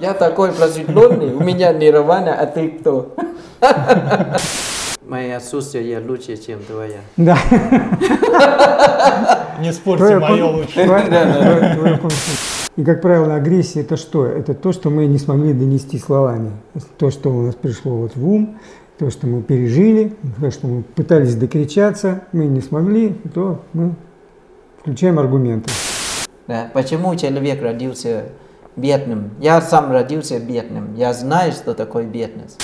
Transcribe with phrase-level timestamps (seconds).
[0.00, 3.14] Я такой просветленный, у меня нирвана, а ты кто?
[5.06, 7.00] Мое отсутствие я лучше, чем твоя.
[7.18, 7.36] Да.
[9.60, 10.84] Не спорьте, мое лучше.
[12.76, 14.24] И, как правило, агрессия– это что?
[14.24, 16.52] Это то, что мы не смогли донести словами.
[16.96, 18.58] То, что у нас пришло вот в ум,
[18.98, 23.96] то, что мы пережили, то, что мы пытались докричаться, мы не смогли, то мы
[24.80, 25.70] включаем аргументы.
[26.48, 26.70] Да.
[26.72, 28.24] Почему человек родился
[28.76, 29.32] бедным?
[29.40, 30.94] Я сам родился бедным.
[30.94, 32.60] Я знаю, что такое бедность.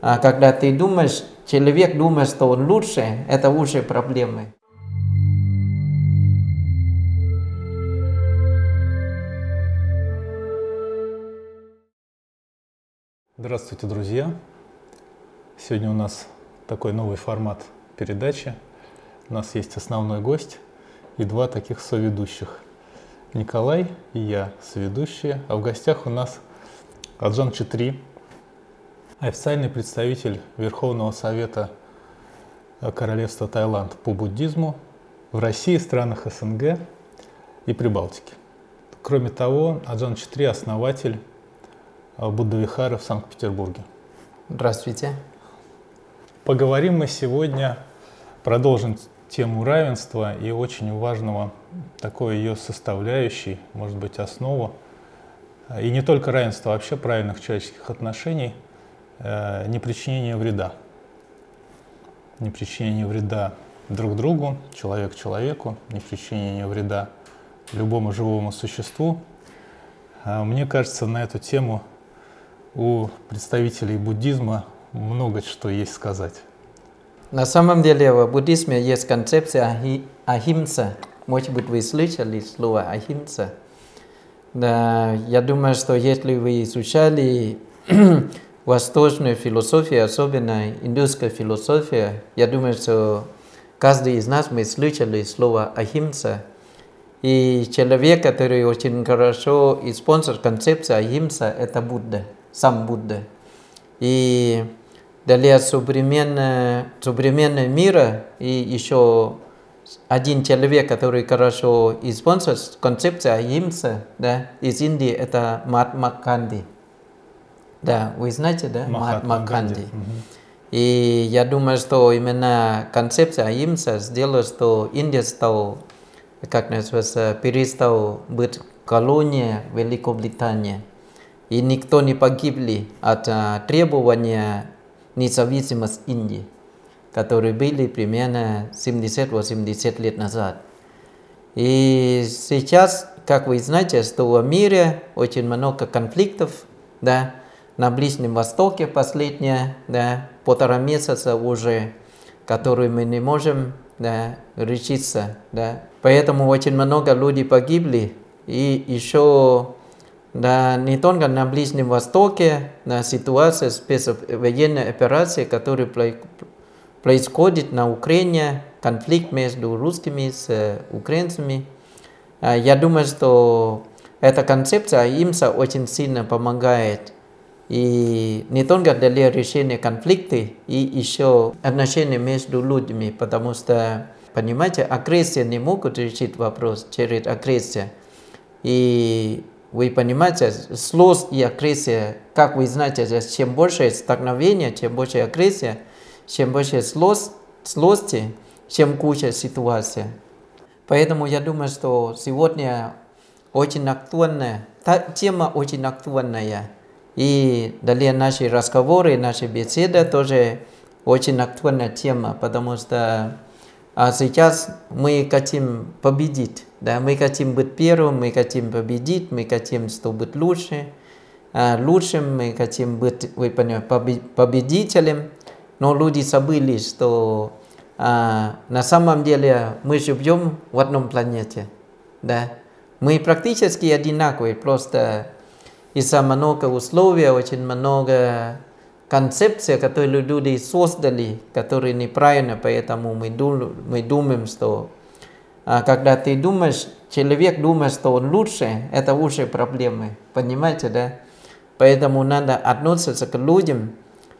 [0.00, 4.54] А когда ты думаешь, человек думает, что он лучше, это уже проблемы.
[13.36, 14.34] Здравствуйте, друзья!
[15.58, 16.26] Сегодня у нас
[16.66, 17.62] такой новый формат
[17.96, 18.54] передачи.
[19.28, 20.58] У нас есть основной гость
[21.16, 22.60] и два таких соведущих.
[23.32, 26.40] Николай и я соведущие, а в гостях у нас
[27.18, 28.00] Аджан Четри,
[29.20, 31.70] официальный представитель Верховного Совета
[32.80, 34.76] Королевства Таиланд по буддизму
[35.30, 36.80] в России, странах СНГ
[37.66, 38.32] и Прибалтике.
[39.00, 41.20] Кроме того, Аджан Четри– основатель
[42.16, 43.82] Будда Вихара в Санкт-Петербурге.
[44.48, 45.14] Здравствуйте.
[46.44, 47.78] Поговорим мы сегодня,
[48.42, 48.98] продолжим
[49.30, 51.52] тему равенства и очень важного
[51.98, 54.74] такой ее составляющей, может быть, основу,
[55.80, 58.54] и не только равенства, а вообще правильных человеческих отношений,
[59.20, 60.72] э, не причинение вреда.
[62.40, 63.54] Не причинение вреда
[63.88, 67.10] друг другу, человек человеку, не причинение вреда
[67.72, 69.20] любому живому существу.
[70.24, 71.82] А мне кажется, на эту тему
[72.74, 76.34] у представителей буддизма много что есть сказать.
[77.30, 79.80] На самом деле в буддизме есть концепция
[80.26, 80.96] ахимса.
[81.26, 83.54] Может быть, вы слышали слово ахимса.
[84.52, 87.58] Да, я думаю, что если вы изучали
[88.64, 93.28] восточную философию, особенно индусская философия, я думаю, что
[93.78, 96.42] каждый из нас мы слышали слово ахимса.
[97.22, 103.22] И человек, который очень хорошо использует концепцию ахимса, это Будда сам Будда.
[104.00, 104.64] И
[105.26, 109.36] для современного, современного мира и еще
[110.08, 116.64] один человек, который хорошо использует концепцию Ахимса, да, из Индии, это Махатма Ганди.
[117.82, 118.86] Да, вы знаете, да?
[118.88, 119.86] Махатма Ганди.
[120.70, 125.78] И я думаю, что именно концепция Ахимса сделала, что Индия стала,
[126.48, 130.80] как называется, перестал быть колонией Великобритании
[131.48, 134.70] и никто не погибли от а, требования
[135.20, 136.44] независимости Индии,
[137.12, 140.62] которые были примерно 70-80 лет назад.
[141.54, 146.64] И сейчас, как вы знаете, что в мире очень много конфликтов,
[147.00, 147.34] да,
[147.76, 151.92] на Ближнем Востоке последние да, полтора месяца уже,
[152.46, 155.38] которые мы не можем да, решиться.
[155.52, 155.82] Да.
[156.02, 158.14] Поэтому очень много людей погибли,
[158.46, 159.74] и еще
[160.32, 165.88] да, не только на Ближнем Востоке, на ситуация спецвоенной операции, которая
[167.02, 171.66] происходит на Украине, конфликт между русскими с украинцами.
[172.40, 173.82] Я думаю, что
[174.20, 177.12] эта концепция имса очень сильно помогает
[177.68, 185.44] и не только для решения конфликта, и еще отношения между людьми, потому что, понимаете, агрессия
[185.44, 187.90] не могут решить вопрос через агрессию.
[188.64, 195.78] И вы понимаете, злость и агрессия, как вы знаете, чем больше столкновения, чем больше агрессия,
[196.26, 197.32] чем больше злость,
[197.64, 198.34] злости,
[198.68, 200.04] чем куча ситуаций.
[200.86, 202.94] Поэтому я думаю, что сегодня
[203.52, 204.66] очень актуальная,
[205.14, 206.70] тема очень актуальная.
[207.14, 210.60] И для наши разговоры, наши беседы тоже
[211.04, 213.38] очень актуальная тема, потому что
[213.94, 216.64] а сейчас мы хотим победить.
[216.80, 217.00] Да?
[217.00, 220.92] Мы хотим быть первым, мы хотим победить, мы хотим, чтобы быть лучше,
[221.52, 223.86] а, лучшим, мы хотим быть вы понимаете,
[224.34, 225.30] победителем.
[225.78, 227.52] Но люди забыли, что
[227.98, 231.66] а, на самом деле мы живем в одном планете.
[232.22, 232.52] Да?
[233.00, 235.28] Мы практически одинаковые, просто
[235.94, 238.58] из-за много условий, очень много
[239.10, 244.88] концепция, которую люди создали, которая неправильно, поэтому мы, дум, мы думаем, что
[245.66, 251.12] а, когда ты думаешь, человек думает, что он лучше, это уже проблемы, понимаете, да?
[251.76, 253.96] Поэтому надо относиться к людям,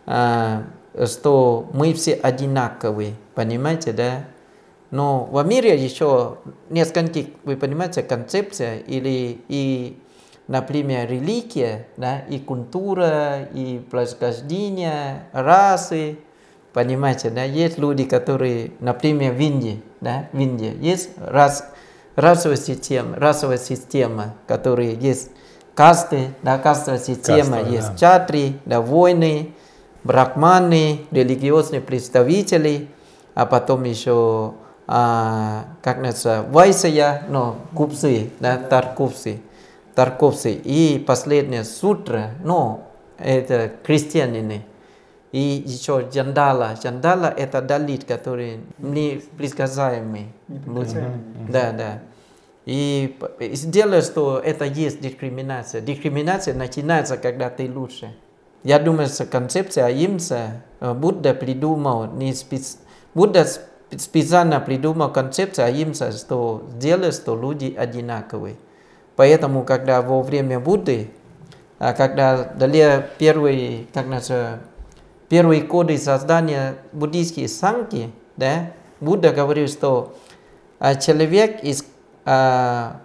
[0.07, 0.63] а,
[1.05, 4.25] что мы все одинаковые, понимаете, да?
[4.93, 6.39] Но в мире еще
[6.69, 9.99] несколько, вы понимаете, концепция или и
[10.50, 16.19] например, религия, да, и культура, и происхождение, расы,
[16.73, 21.70] понимаете, да, есть люди, которые, например, в Индии, да, в Индии есть рас,
[22.17, 25.31] расовая система, расовая система, которые есть
[25.76, 27.97] касты, да, кастовая система, Каста, есть да.
[27.97, 29.55] чатри, да, войны,
[30.02, 32.88] брахманы, религиозные представители,
[33.37, 34.55] а потом еще,
[34.88, 39.41] а, как называется, вайсая, ну, купцы, да, торговцы,
[40.00, 40.52] торговцы.
[40.55, 42.85] И последняя сутра, ну,
[43.19, 44.64] это крестьяне.
[45.31, 46.70] И еще джандала.
[46.82, 50.29] Джандала это далит, который непредсказуемый.
[51.52, 52.02] Да, да.
[52.64, 53.14] И
[53.52, 55.82] сделай, что это есть дискриминация.
[55.82, 58.17] Дискриминация начинается, когда ты лучше.
[58.64, 62.79] Я думаю, что концепция Аимса э, Будда придумал, не спец...
[63.14, 68.56] Будда сп- специально придумал концепцию Аимса, что сделать, что люди одинаковые.
[69.21, 71.11] Поэтому, когда во время Будды,
[71.79, 74.61] а когда дали первый, как называется,
[75.29, 80.17] первые коды создания буддийских санки, да, Будда говорил, что
[80.79, 81.85] а, человек из
[82.25, 83.03] а,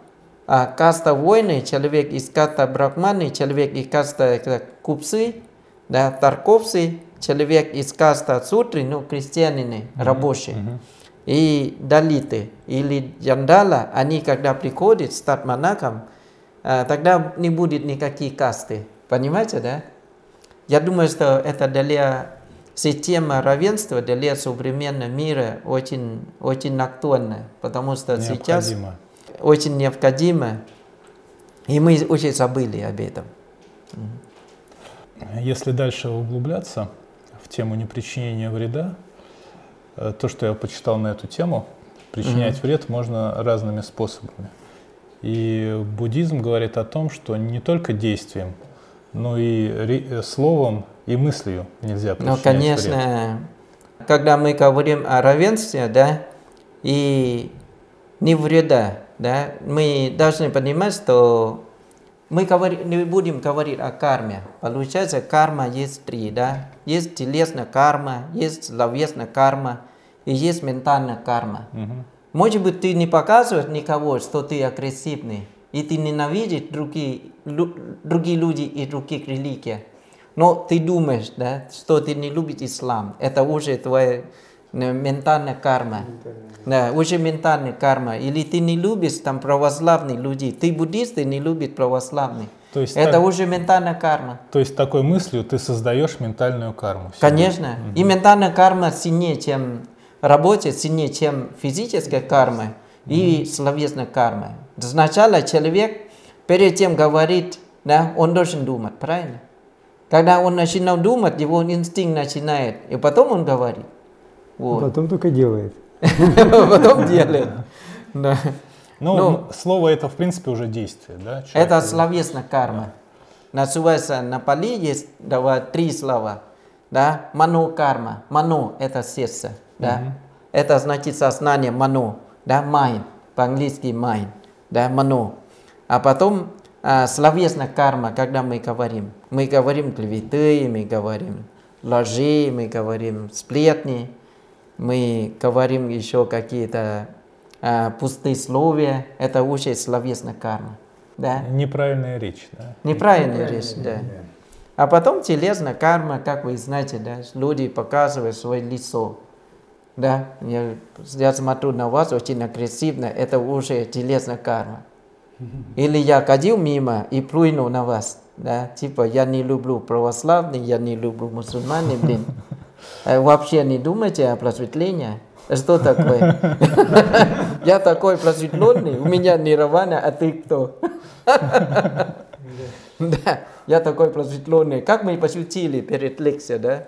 [0.47, 5.43] а, каста воины, человек из каста брахманы, человек из каста э, купцы,
[5.89, 10.79] да, торговцы, человек из каста сутры, ну, крестьянины, рабочие.
[11.25, 16.03] И далиты или джандала, они когда приходят стать монахом,
[16.63, 18.85] а, тогда не будет никаких касты.
[19.07, 19.83] Понимаете, да?
[20.67, 22.35] Я думаю, что это для
[22.75, 28.95] системы равенства, для современного мира очень, очень актуально, потому что сейчас Необходимо.
[29.39, 30.61] очень необходимо,
[31.67, 33.25] и мы очень забыли об этом.
[35.39, 36.89] Если дальше углубляться
[37.41, 38.95] в тему непричинения вреда,
[39.95, 41.65] то, что я почитал на эту тему,
[42.11, 44.49] причинять вред можно разными способами.
[45.21, 48.53] И буддизм говорит о том, что не только действием,
[49.13, 52.43] но и э, словом и мыслью нельзя Но, причинять
[52.83, 52.93] вред.
[52.93, 53.39] конечно,
[54.07, 56.21] когда мы говорим о равенстве, да,
[56.83, 57.51] и
[58.19, 61.63] не вреда, да, мы должны понимать, что
[62.29, 64.41] мы говори- не будем говорить о карме.
[64.61, 66.69] Получается, карма есть три, да.
[66.85, 69.81] Есть телесная карма, есть словесная карма
[70.25, 71.67] и есть ментальная карма.
[71.73, 72.05] Мгм.
[72.33, 78.37] Может быть, ты не показываешь никого, что ты агрессивный, и ты ненавидишь другие, лю- другие
[78.37, 79.77] люди и других религий.
[80.35, 83.15] Но ты думаешь, да, что ты не любишь ислам.
[83.19, 84.23] Это уже твоя
[84.73, 86.01] э, ментальная карма.
[86.65, 88.17] Да, уже ментальная карма.
[88.17, 90.51] Или ты не любишь там православные люди.
[90.51, 92.47] Ты буддист, ты не любишь православных.
[92.75, 94.37] То есть, Это так- уже ментальная карма.
[94.51, 97.07] то есть такой мыслью ты создаешь ментальную карму.
[97.11, 97.19] себе.
[97.21, 97.77] Конечно.
[97.95, 99.83] И ментальная карма сильнее, чем
[100.19, 102.73] работает, сильнее, чем физическая карма
[103.05, 104.55] и словесная карма.
[104.77, 106.01] Сначала человек
[106.47, 109.39] перед тем говорит, да, он должен думать, правильно?
[110.09, 113.85] Когда он начинает думать, его инстинкт начинает, и потом он говорит.
[114.59, 114.81] А Вот.
[114.81, 115.73] потом только делает.
[116.27, 117.49] Потом делает.
[118.99, 119.05] Да.
[119.05, 121.41] Ну, Ну, слово это, в принципе, уже действие, да?
[121.43, 122.91] Человек- Это словесная карма.
[123.51, 126.41] Называется на Пали есть два, три слова.
[126.91, 127.29] Да?
[127.33, 128.23] Ману карма.
[128.29, 129.51] Ману это сердце.
[129.79, 130.13] Да?
[130.51, 132.19] Это значит сознание ману.
[132.45, 132.63] Да?
[132.63, 133.03] Mind.
[133.35, 134.27] По-английски mind.
[134.69, 134.87] Да?
[134.89, 135.35] Ману.
[135.87, 136.51] А потом
[136.83, 139.11] а, словесная карма, когда мы говорим.
[139.29, 141.45] Мы говорим клеветы, мы говорим
[141.83, 144.09] лжи, мы говорим сплетни,
[144.77, 147.07] мы говорим еще какие-то
[147.61, 149.05] а, пустые слова.
[149.17, 150.77] Это уже словесная карма.
[151.17, 151.39] Да?
[151.49, 152.75] Неправильная речь, да?
[152.83, 153.99] Неправильная речь, да.
[154.75, 159.19] А потом телесная карма, как вы знаете, да, люди показывают свое лицо.
[159.95, 160.75] Да, я,
[161.13, 164.83] я смотрю на вас очень агрессивно, это уже телесная карма.
[165.77, 170.77] Или я ходил мимо и плюнул на вас, да, типа я не люблю православных, я
[170.77, 172.25] не люблю мусульман, блин.
[173.05, 175.19] А Вообще не думайте о просветлении.
[175.53, 176.37] Что такое?
[177.65, 180.79] Я такой просветленный, у меня нирвана, а ты кто?
[182.97, 184.81] Да, я такой просветленный.
[184.81, 186.83] Как мы пошутили перед лекцией, да?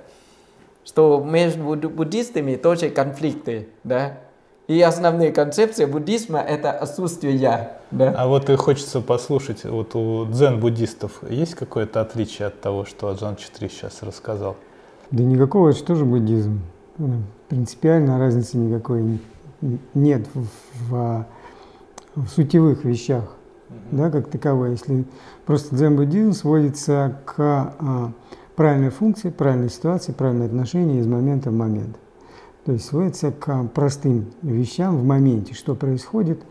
[0.85, 4.19] Что между будд- буддистами тоже конфликты, да?
[4.67, 8.13] И основные концепции буддизма– это отсутствие «я», да?
[8.17, 13.35] А вот и хочется послушать, вот у дзен-буддистов есть какое-то отличие от того, что Аджан
[13.37, 14.55] Читри сейчас рассказал?
[15.11, 16.61] Да никакого, это же тоже буддизм.
[17.49, 19.19] Принципиально разницы никакой
[19.93, 20.45] нет в,
[20.89, 21.25] в-
[22.15, 23.35] в сутевых вещах,
[23.91, 24.71] да, как таковой.
[24.71, 25.05] Если
[25.45, 28.11] просто дзен-буддизм сводится к а,
[28.55, 31.95] правильной функции, правильной ситуации, правильной отношении из момента в момент.
[32.65, 36.41] То есть сводится к простым вещам в моменте, что происходит.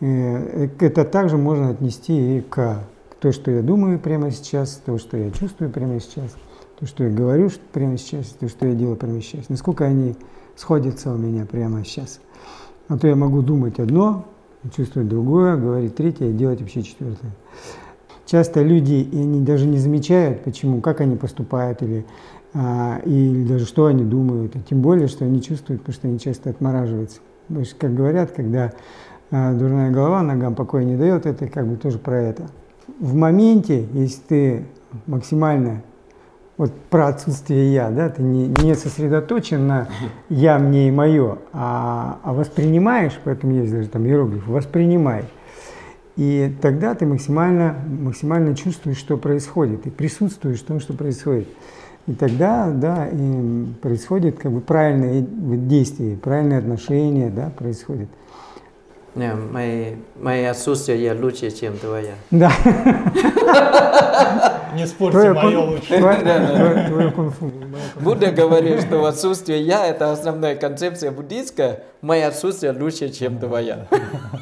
[0.00, 2.84] Э, Это также можно отнести и к
[3.18, 6.36] то, что я думаю прямо сейчас, то, что я чувствую прямо сейчас,
[6.78, 9.48] то, что я говорю прямо сейчас, то, что я делаю прямо сейчас.
[9.48, 10.14] Насколько они
[10.56, 12.20] сходятся у меня прямо сейчас.
[12.88, 14.26] А то я могу думать одно,
[14.74, 17.32] чувствовать другое, говорить третье, делать вообще четвертое.
[18.26, 22.04] Часто люди, и они даже не замечают, почему, как они поступают или,
[22.54, 24.56] а, или даже что они думают.
[24.56, 27.20] И тем более, что они чувствуют, потому что они часто отмораживаются.
[27.46, 28.72] Потому что, как говорят, когда
[29.30, 32.48] а, дурная голова ногам покоя не дает, это как бы тоже про это.
[32.98, 34.66] В моменте, если ты
[35.06, 35.82] максимально
[36.56, 39.88] вот про отсутствие я, да, ты не, не сосредоточен на
[40.28, 45.24] я, мне и мое, а, а воспринимаешь, поэтому есть даже там иероглиф, воспринимай.
[46.16, 51.48] И тогда ты максимально, максимально чувствуешь, что происходит, и присутствуешь в том, что происходит.
[52.06, 58.08] И тогда, да, и происходит как бы правильное действие, правильное отношение, да, происходит.
[59.16, 62.14] Не, мои, мои отсутствия я лучше, чем твоя.
[62.30, 62.52] Да.
[64.74, 65.98] Не спорьте, мое лучше.
[67.98, 73.86] Будда говорит, что отсутствие я– это основная концепция буддийская, мое отсутствие лучше, чем твоя.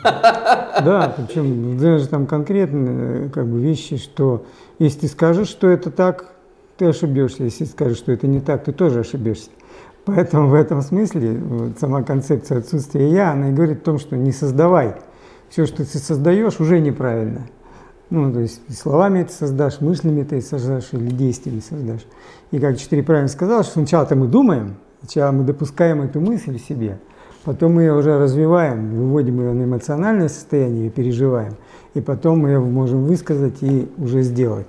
[0.03, 4.45] Да, причем даже там конкретные как бы, вещи, что
[4.81, 6.33] если ты скажешь, что это так,
[6.79, 7.45] ты ошибешься.
[7.45, 9.51] Если скажешь, что это не так, ты тоже ошибешься.
[10.05, 14.17] Поэтому в этом смысле вот, сама концепция отсутствия «я», она и говорит о том, что
[14.17, 14.97] не создавай.
[15.49, 17.43] Все, что ты создаешь, уже неправильно.
[18.11, 22.07] Ну, то есть словами ты создашь, мыслями ты создашь или действиями создашь.
[22.51, 26.99] И как Четыре правильно сказал, что сначала-то мы думаем, сначала мы допускаем эту мысль себе,
[27.45, 31.55] потом мы ее уже развиваем, выводим ее на эмоциональное состояние и переживаем,
[31.95, 34.69] и потом мы ее можем высказать и уже сделать.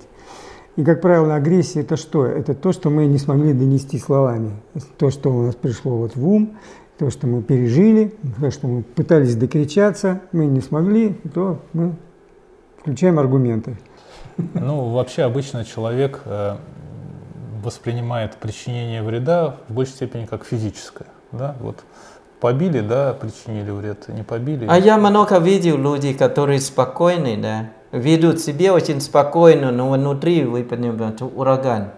[0.76, 2.26] И, как правило, агрессия– это что?
[2.26, 4.52] Это то, что мы не смогли донести словами.
[4.98, 6.56] То, что у нас пришло вот в ум,
[6.98, 11.94] то, что мы пережили, то, что мы пытались докричаться, мы не смогли, то мы
[12.80, 13.78] включаем аргументы.
[14.54, 16.56] Ну, вообще обычно человек э,
[17.62, 21.08] воспринимает причинение вреда в большей степени как физическое.
[21.32, 21.56] Да?
[21.60, 21.84] Вот
[22.38, 24.66] побили, да, причинили вред, не побили.
[24.68, 30.62] А я много видел людей, которые спокойны, да, ведут себя очень спокойно, но внутри, вы
[30.62, 31.90] понимаете, ураган.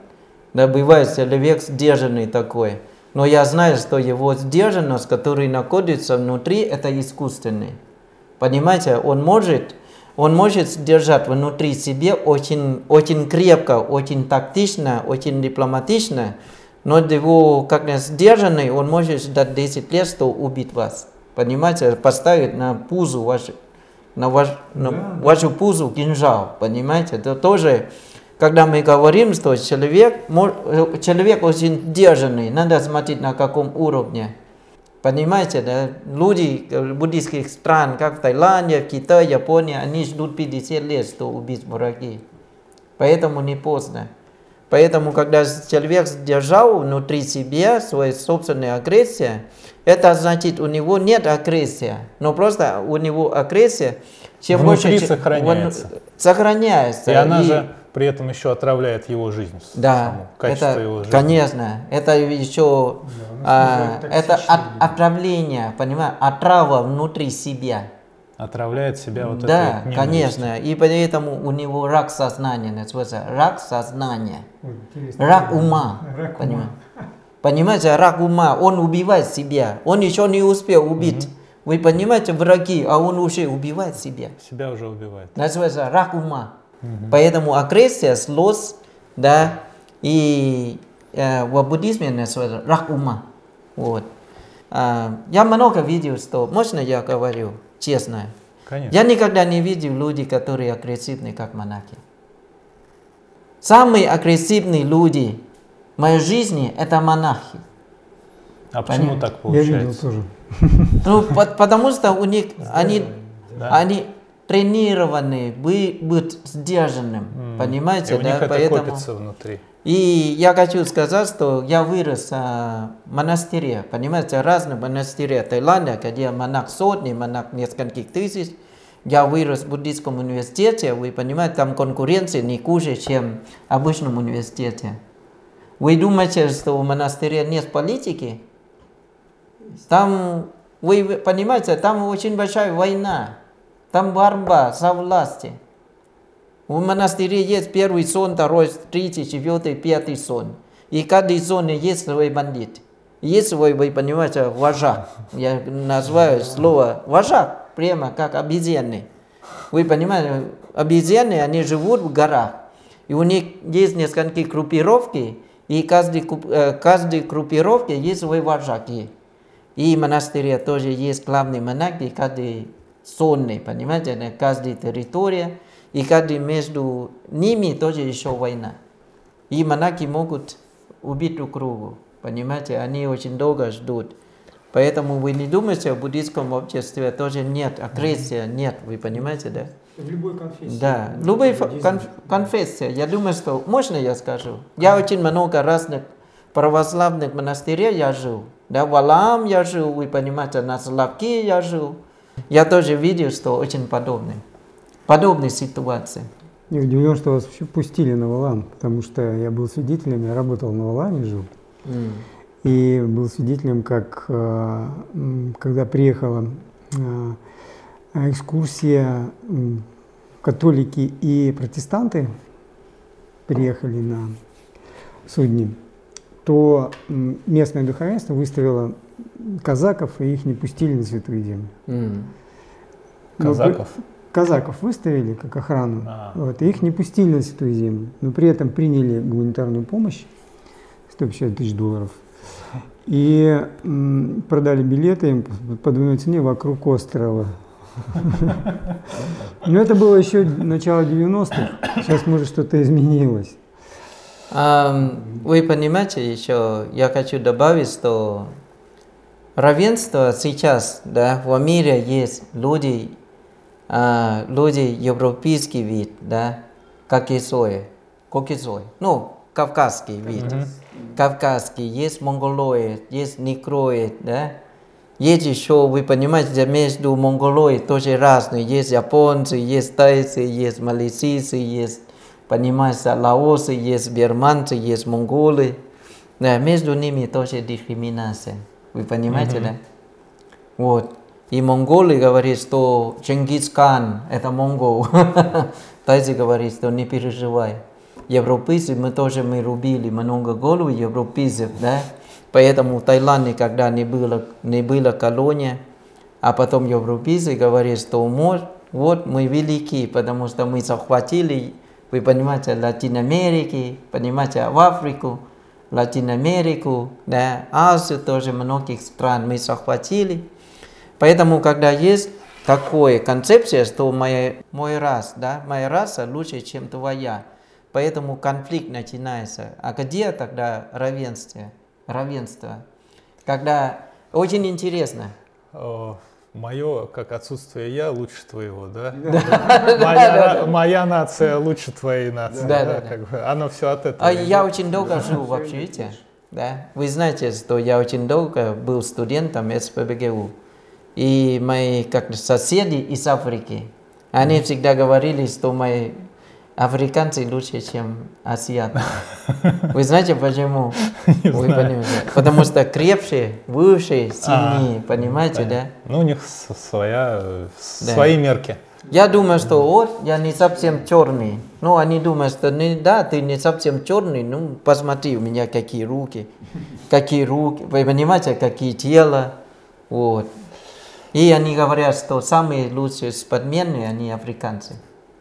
[0.54, 2.78] Да, бывает человек сдержанный такой.
[3.14, 7.72] Но я знаю, что его сдержанность, которая находится внутри, это искусственный.
[8.38, 9.74] Понимаете, он может,
[10.16, 16.36] он может сдержать внутри себя очень, очень крепко, очень тактично, очень дипломатично,
[16.84, 21.08] но его, как сдержанный, он может ждать 10 лет, что убить вас.
[21.34, 23.52] Понимаете, поставить на пузу вашу
[24.14, 27.16] на, ваш, на да, вашу пузу кинжал, понимаете?
[27.16, 27.90] Это тоже,
[28.38, 30.26] когда мы говорим, что человек,
[31.00, 34.36] человек очень держанный, надо смотреть на каком уровне.
[35.02, 35.90] Понимаете, да?
[36.06, 41.64] люди буддийских стран, как в Таиланде, в Китае, Японии, они ждут 50 лет, что убить
[41.64, 42.20] враги.
[42.96, 44.08] Поэтому не поздно.
[44.70, 49.42] Поэтому, когда человек сдержал внутри себя свою собственную агрессию,
[49.84, 53.98] это значит, у него нет агрессии, но просто у него агрессия
[54.40, 55.88] чем Внутри больше сохраняется.
[56.16, 57.10] сохраняется.
[57.10, 57.44] И она и...
[57.44, 59.60] же при этом еще отравляет его жизнь.
[59.74, 61.10] Да, саму, качество это, его жизни.
[61.10, 62.98] конечно, это еще
[63.42, 67.84] да, а, это от, отравление, понимаешь, отрава внутри себя.
[68.38, 73.58] Отравляет себя вот да, этой Да, конечно, и поэтому у него рак сознания называется рак
[73.58, 74.42] сознания,
[75.18, 76.70] рак ума, рак понимаешь?
[77.42, 81.24] Понимаете, рак ума, он убивает себя, он еще не успел убить.
[81.24, 81.34] Угу.
[81.64, 84.28] Вы понимаете, враги, а он уже убивает себя.
[84.48, 85.36] Себя уже убивает.
[85.36, 86.54] Называется рак ума.
[86.82, 87.10] Угу.
[87.10, 88.76] Поэтому агрессия, злость,
[89.16, 89.54] да,
[90.00, 90.78] и
[91.12, 93.24] э, в буддизме называется рак ума.
[93.74, 94.04] Вот.
[94.70, 98.26] А, я много видел, что, можно я говорю честно?
[98.64, 98.94] Конечно.
[98.94, 101.96] Я никогда не видел людей, которые агрессивны, как монахи.
[103.60, 105.40] Самые агрессивные люди
[105.96, 107.58] в моей жизни– это монахи.
[108.72, 109.28] А почему Понятно?
[109.28, 109.72] так получается?
[109.72, 110.22] Я видел тоже.
[111.04, 111.22] Ну,
[111.56, 113.04] потому что у них, они,
[113.58, 114.06] они
[114.48, 117.58] тренированы быть, быть сдержанным, mm.
[117.58, 118.84] понимаете, и у да, них это поэтому.
[118.84, 119.60] копится внутри.
[119.84, 119.92] И
[120.38, 126.70] я хочу сказать, что я вырос а, в монастыре, понимаете, разные монастыри Таиланда, где монах
[126.70, 128.50] сотни, монах нескольких тысяч.
[129.04, 134.98] Я вырос в буддийском университете, вы понимаете, там конкуренция не хуже, чем в обычном университете.
[135.78, 138.40] Вы думаете, что в монастыре нет политики?
[139.88, 140.50] Там,
[140.80, 143.38] вы понимаете, там очень большая война.
[143.90, 145.52] Там борьба за власти.
[146.66, 150.56] В монастыре есть первый сон, второй, третий, четвертый, пятый сон.
[150.90, 152.82] И каждый сон есть свой бандит.
[153.20, 155.08] Есть свой, вы понимаете, вожак.
[155.32, 159.06] Я называю слово вожак, прямо как обезьяны.
[159.72, 162.52] Вы понимаете, обезьяны, они живут в горах.
[163.08, 169.08] И у них есть несколько группировки, и каждой, куп- э, каждой группировке есть свой вожаки.
[169.76, 172.68] И в монастыре тоже есть главный монах, и каждый
[173.16, 175.58] сонный, понимаете, на каждой территории,
[175.92, 178.74] и каждый между ними тоже еще война.
[179.50, 180.56] И монахи могут
[181.02, 184.14] убить друг друга, понимаете, они очень долго ждут.
[184.72, 189.66] Поэтому вы не думаете, в буддийском обществе тоже нет агрессии, нет, вы понимаете, да?
[189.96, 190.78] В любой конфессии.
[190.78, 192.92] Да, любые фа- конф- конфессии.
[192.92, 194.58] Я думаю, что можно я скажу.
[194.76, 196.02] Я очень много разных
[196.52, 198.44] православных монастырей я жил.
[198.68, 201.96] Да, в Алам я жил, вы понимаете, на Славке я жил.
[202.48, 204.36] Я тоже видел, что очень подобные.
[205.06, 206.22] Подобные ситуации.
[206.70, 210.70] Я удивлен, что вас вообще пустили на Валам, потому что я был свидетелем, я работал
[210.70, 211.44] на Валаме, жил.
[211.86, 212.12] М.
[212.64, 214.88] И был свидетелем, как э,
[215.58, 216.46] когда приехала
[216.96, 217.32] э,
[218.28, 219.30] экскурсия,
[220.42, 222.28] католики и протестанты
[223.46, 224.28] приехали на
[225.26, 225.74] судне,
[226.44, 228.94] то местное духовенство выставило
[229.62, 231.68] казаков, и их не пустили на Святую Землю.
[231.86, 232.24] М.
[233.38, 233.88] Но при- Казаков.
[234.32, 236.32] казаков выставили как охрану, А.
[236.34, 240.24] вот, и их не пустили на Святую Землю, но при этом приняли гуманитарную помощь,
[241.12, 242.10] 150 тысяч долларов,
[243.06, 245.44] и м, продали билеты им
[245.82, 247.46] по- двойной цене вокруг острова.
[249.66, 251.70] Но это было еще начало 90-х,
[252.02, 253.56] сейчас, может, что-то изменилось.
[254.52, 258.46] Вы понимаете, еще я хочу добавить, что
[259.58, 263.10] равенство сейчас, да, в мире есть люди,
[263.88, 266.60] а, люди европейский вид, да,
[267.08, 267.88] как и свой,
[268.30, 270.44] как и свой, ну, кавказский вид.
[271.16, 274.52] Кавказский, есть монголоид, есть негроид, да.
[275.18, 278.62] Есть еще, вы понимаете, между монголоид тоже разные.
[278.62, 282.02] Есть японцы, есть тайцы, есть малайзийцы, есть,
[282.46, 285.74] понимаете, лаосы, есть берманцы, есть монголы.
[286.38, 288.54] Да, между ними тоже дискриминация.
[288.92, 289.76] Вы понимаете, да?
[290.76, 291.14] Вот.
[291.50, 295.06] И монголы говорят, что Чингисхан– это монгол.
[296.04, 297.76] Тайцы говорят, что не переживай.
[298.28, 302.02] Европейцы мы тоже мы рубили много голову европейцев, да?
[302.52, 305.78] Поэтому в Таиланде, когда не было, не было колония,
[306.40, 311.74] а потом европейцы говорят, что вот, вот мы велики, потому что мы захватили,
[312.10, 315.40] вы понимаете, Латинамерики, понимаете, в Африку,
[315.90, 320.48] Латинамерику, да, Азию тоже многих стран мы захватили.
[321.18, 322.30] Поэтому, когда есть
[322.66, 327.44] такая концепция, что моя, мой рас, да, моя раса лучше, чем твоя,
[327.92, 329.74] поэтому конфликт начинается.
[329.80, 331.72] А где тогда равенство?
[332.06, 332.84] Равенство.
[333.46, 334.00] Когда
[334.32, 335.30] очень интересно.
[336.54, 339.14] Мое, как отсутствие я, лучше твоего, да?
[340.02, 342.66] Моя, моя нация лучше твоей нации.
[342.66, 343.40] Да, да, как бы.
[343.40, 344.26] Оно все от этого.
[344.26, 346.10] А я очень долго жил в общежитии.
[346.50, 346.86] Да?
[346.94, 350.50] Вы знаете, что я очень долго был студентом СПБГУ.
[351.16, 353.84] И мои как соседи из Африки,
[354.30, 356.12] они всегда говорили, что мои
[356.78, 359.00] африканцы лучше, чем асиаты.
[359.94, 360.92] Вы знаете почему?
[361.26, 361.74] Не Вы знаю.
[361.84, 362.08] понимаете?
[362.34, 365.86] Потому что крепче, выше, сильнее, понимаете, да?
[366.04, 367.68] Ну, у них своя, Да.
[368.14, 368.76] свои мерки.
[369.10, 371.58] Я думаю, что вот я не совсем черный.
[371.80, 374.44] Ну, они думают, что не, да, ты не совсем черный.
[374.44, 376.46] Ну, посмотри, у меня какие руки,
[377.10, 379.54] какие руки, вы понимаете, какие тело.
[380.10, 380.46] Вот.
[381.32, 384.94] И они говорят, что самые лучшие спортсмены, они африканцы.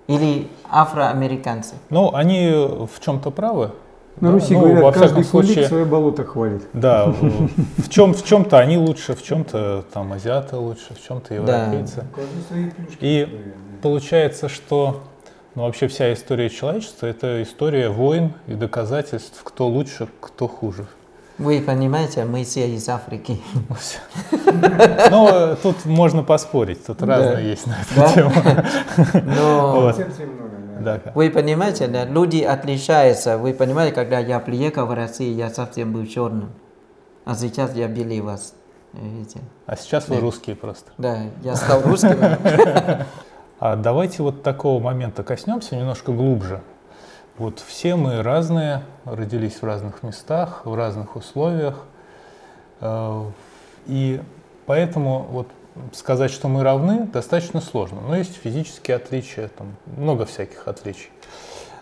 [0.08, 1.76] Или афроамериканцы.
[1.90, 3.72] Ну, они в чем-то правы.
[4.20, 6.64] На Да, Руси ну, говорят, во каждый случае, свое болото хвалит.
[6.74, 11.66] Да, в, чем в чем-то они лучше, в чем-то там азиаты лучше, в чем-то Да.
[11.66, 12.04] европейцы.
[13.00, 15.02] И получается, что
[15.54, 20.88] ну, вообще вся история человечества это история войн и доказательств, кто лучше, кто хуже.
[21.38, 23.42] Вы понимаете, мы все из Африки.
[25.12, 28.32] Ну, тут можно поспорить, тут разное есть на эту тему.
[29.36, 29.94] Но
[30.80, 31.02] да.
[31.16, 33.38] Вы понимаете, да, люди отличаются.
[33.38, 36.50] Вы понимаете, когда я приехал в Россию, я совсем был черным.
[37.26, 38.54] А сейчас я белее вас.
[38.94, 39.40] Видите?
[39.66, 40.92] А сейчас вы русские просто.
[40.98, 42.18] Да, я стал русским.
[43.60, 46.62] А давайте вот такого момента коснемся немножко глубже.
[47.38, 51.84] Вот все мы разные, родились в разных местах, в разных условиях.
[52.82, 53.26] Э,
[53.86, 54.22] И
[54.66, 55.48] поэтому вот
[55.94, 58.02] сказать, что мы равны, достаточно сложно.
[58.02, 61.10] Но есть физические отличия, там много всяких отличий.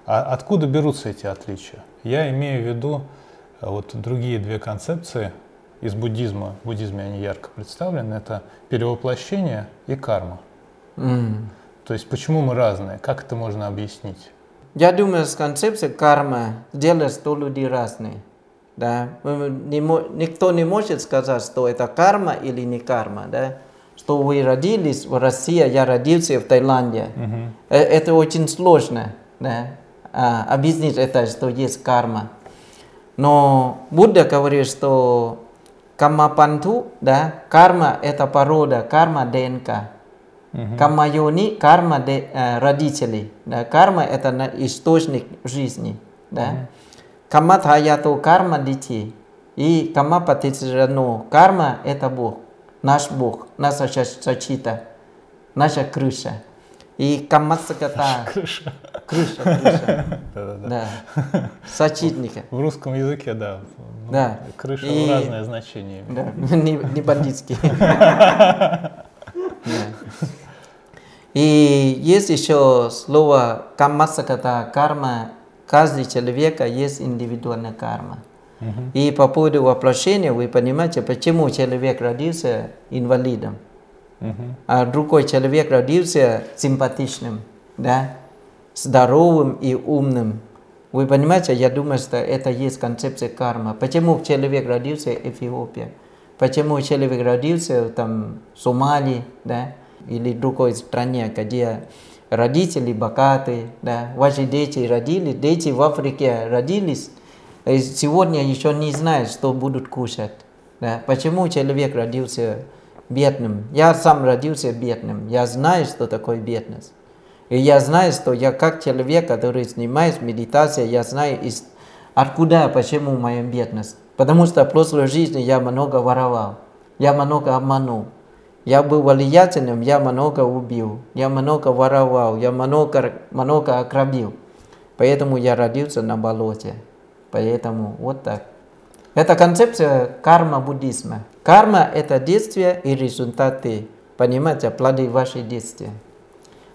[0.05, 1.83] А откуда берутся эти отличия?
[2.03, 3.01] Я имею в виду
[3.61, 5.31] э, вот другие две концепции
[5.81, 6.55] из буддизма.
[6.63, 8.13] В буддизме они ярко представлены.
[8.15, 10.39] Это перевоплощение и карма.
[10.97, 11.49] М,
[11.85, 12.99] То есть почему мы разные?
[12.99, 14.31] Как это можно объяснить?
[14.75, 18.21] Я думаю, с концепцией карма делает, что люди разные.
[18.75, 19.07] Да?
[19.23, 23.25] Не никто не может сказать, что это карма или не карма.
[23.31, 23.57] Да?
[23.95, 27.07] Что вы родились в России, я родился в Таиланде.
[27.69, 29.13] Э, Это очень сложно.
[29.39, 29.67] Да?
[30.11, 32.29] А, объяснить это, что есть карма.
[33.17, 35.45] Но Будда говорит, что
[35.95, 39.89] камапанту, да, карма это порода, карма ДНК.
[40.79, 43.31] Карма йони, карма де- э, родителей.
[43.45, 45.95] Да, карма это на- источник жизни.
[46.31, 46.47] Да.
[47.29, 49.13] Карма таято карма детей.
[49.57, 51.23] И карма патицирано.
[51.29, 52.37] Карма это Бог,
[52.83, 53.87] наш Бог, наша
[54.21, 54.79] защита,
[55.55, 56.31] наша крыша.
[56.97, 58.05] И карма саката.
[58.33, 58.71] Крыша.
[59.05, 60.05] Крыша, крыша.
[60.69, 60.85] Да.
[61.77, 62.41] Защитника.
[62.51, 63.59] В русском языке, да.
[64.07, 64.37] ну, Да.
[64.57, 66.03] Крыша И- разное значение.
[66.09, 67.57] Да, не, не бандитский.
[71.35, 75.31] И есть еще слово камасаката, карма.
[75.67, 78.19] Каждый человека есть индивидуальная карма.
[78.93, 83.57] И по поводу воплощения, вы понимаете, почему человек родился инвалидом,
[84.21, 84.55] Мгм.
[84.65, 87.41] а другой человек родился симпатичным,
[87.77, 88.11] да,
[88.73, 90.39] здоровым и умным.
[90.93, 93.75] Вы понимаете, я думаю, что это есть концепция карма.
[93.77, 95.89] Почему человек родился в Эфиопии?
[96.37, 99.73] Почему человек родился там, в Сомалии, да,
[100.07, 101.83] или другой стране, где
[102.29, 107.09] родители богатые, да, ваши дети родились, дети в Африке родились,
[107.65, 110.31] и сегодня еще не знают, что будут кушать.
[110.79, 111.01] Да.
[111.07, 112.59] Почему человек родился
[113.09, 113.67] бедным?
[113.73, 115.27] Я сам родился бедным.
[115.27, 116.93] Я знаю, что такое бедность.
[117.49, 121.63] И я знаю, что я как человек, который занимается медитацией, я знаю, из,
[122.13, 123.97] откуда, почему моя бедность.
[124.17, 126.59] Потому что в прошлой жизни я много воровал,
[126.99, 128.05] я много обманул.
[128.65, 134.33] Я был влиятельным, я много убил, я много воровал, я много, много ограбил.
[134.97, 136.73] Поэтому я родился на болоте.
[137.29, 138.43] Поэтому вот так.
[139.13, 141.23] Это концепция карма буддизма.
[141.43, 145.91] Карма– это действия и результаты, понимаете, плоды ваших действий.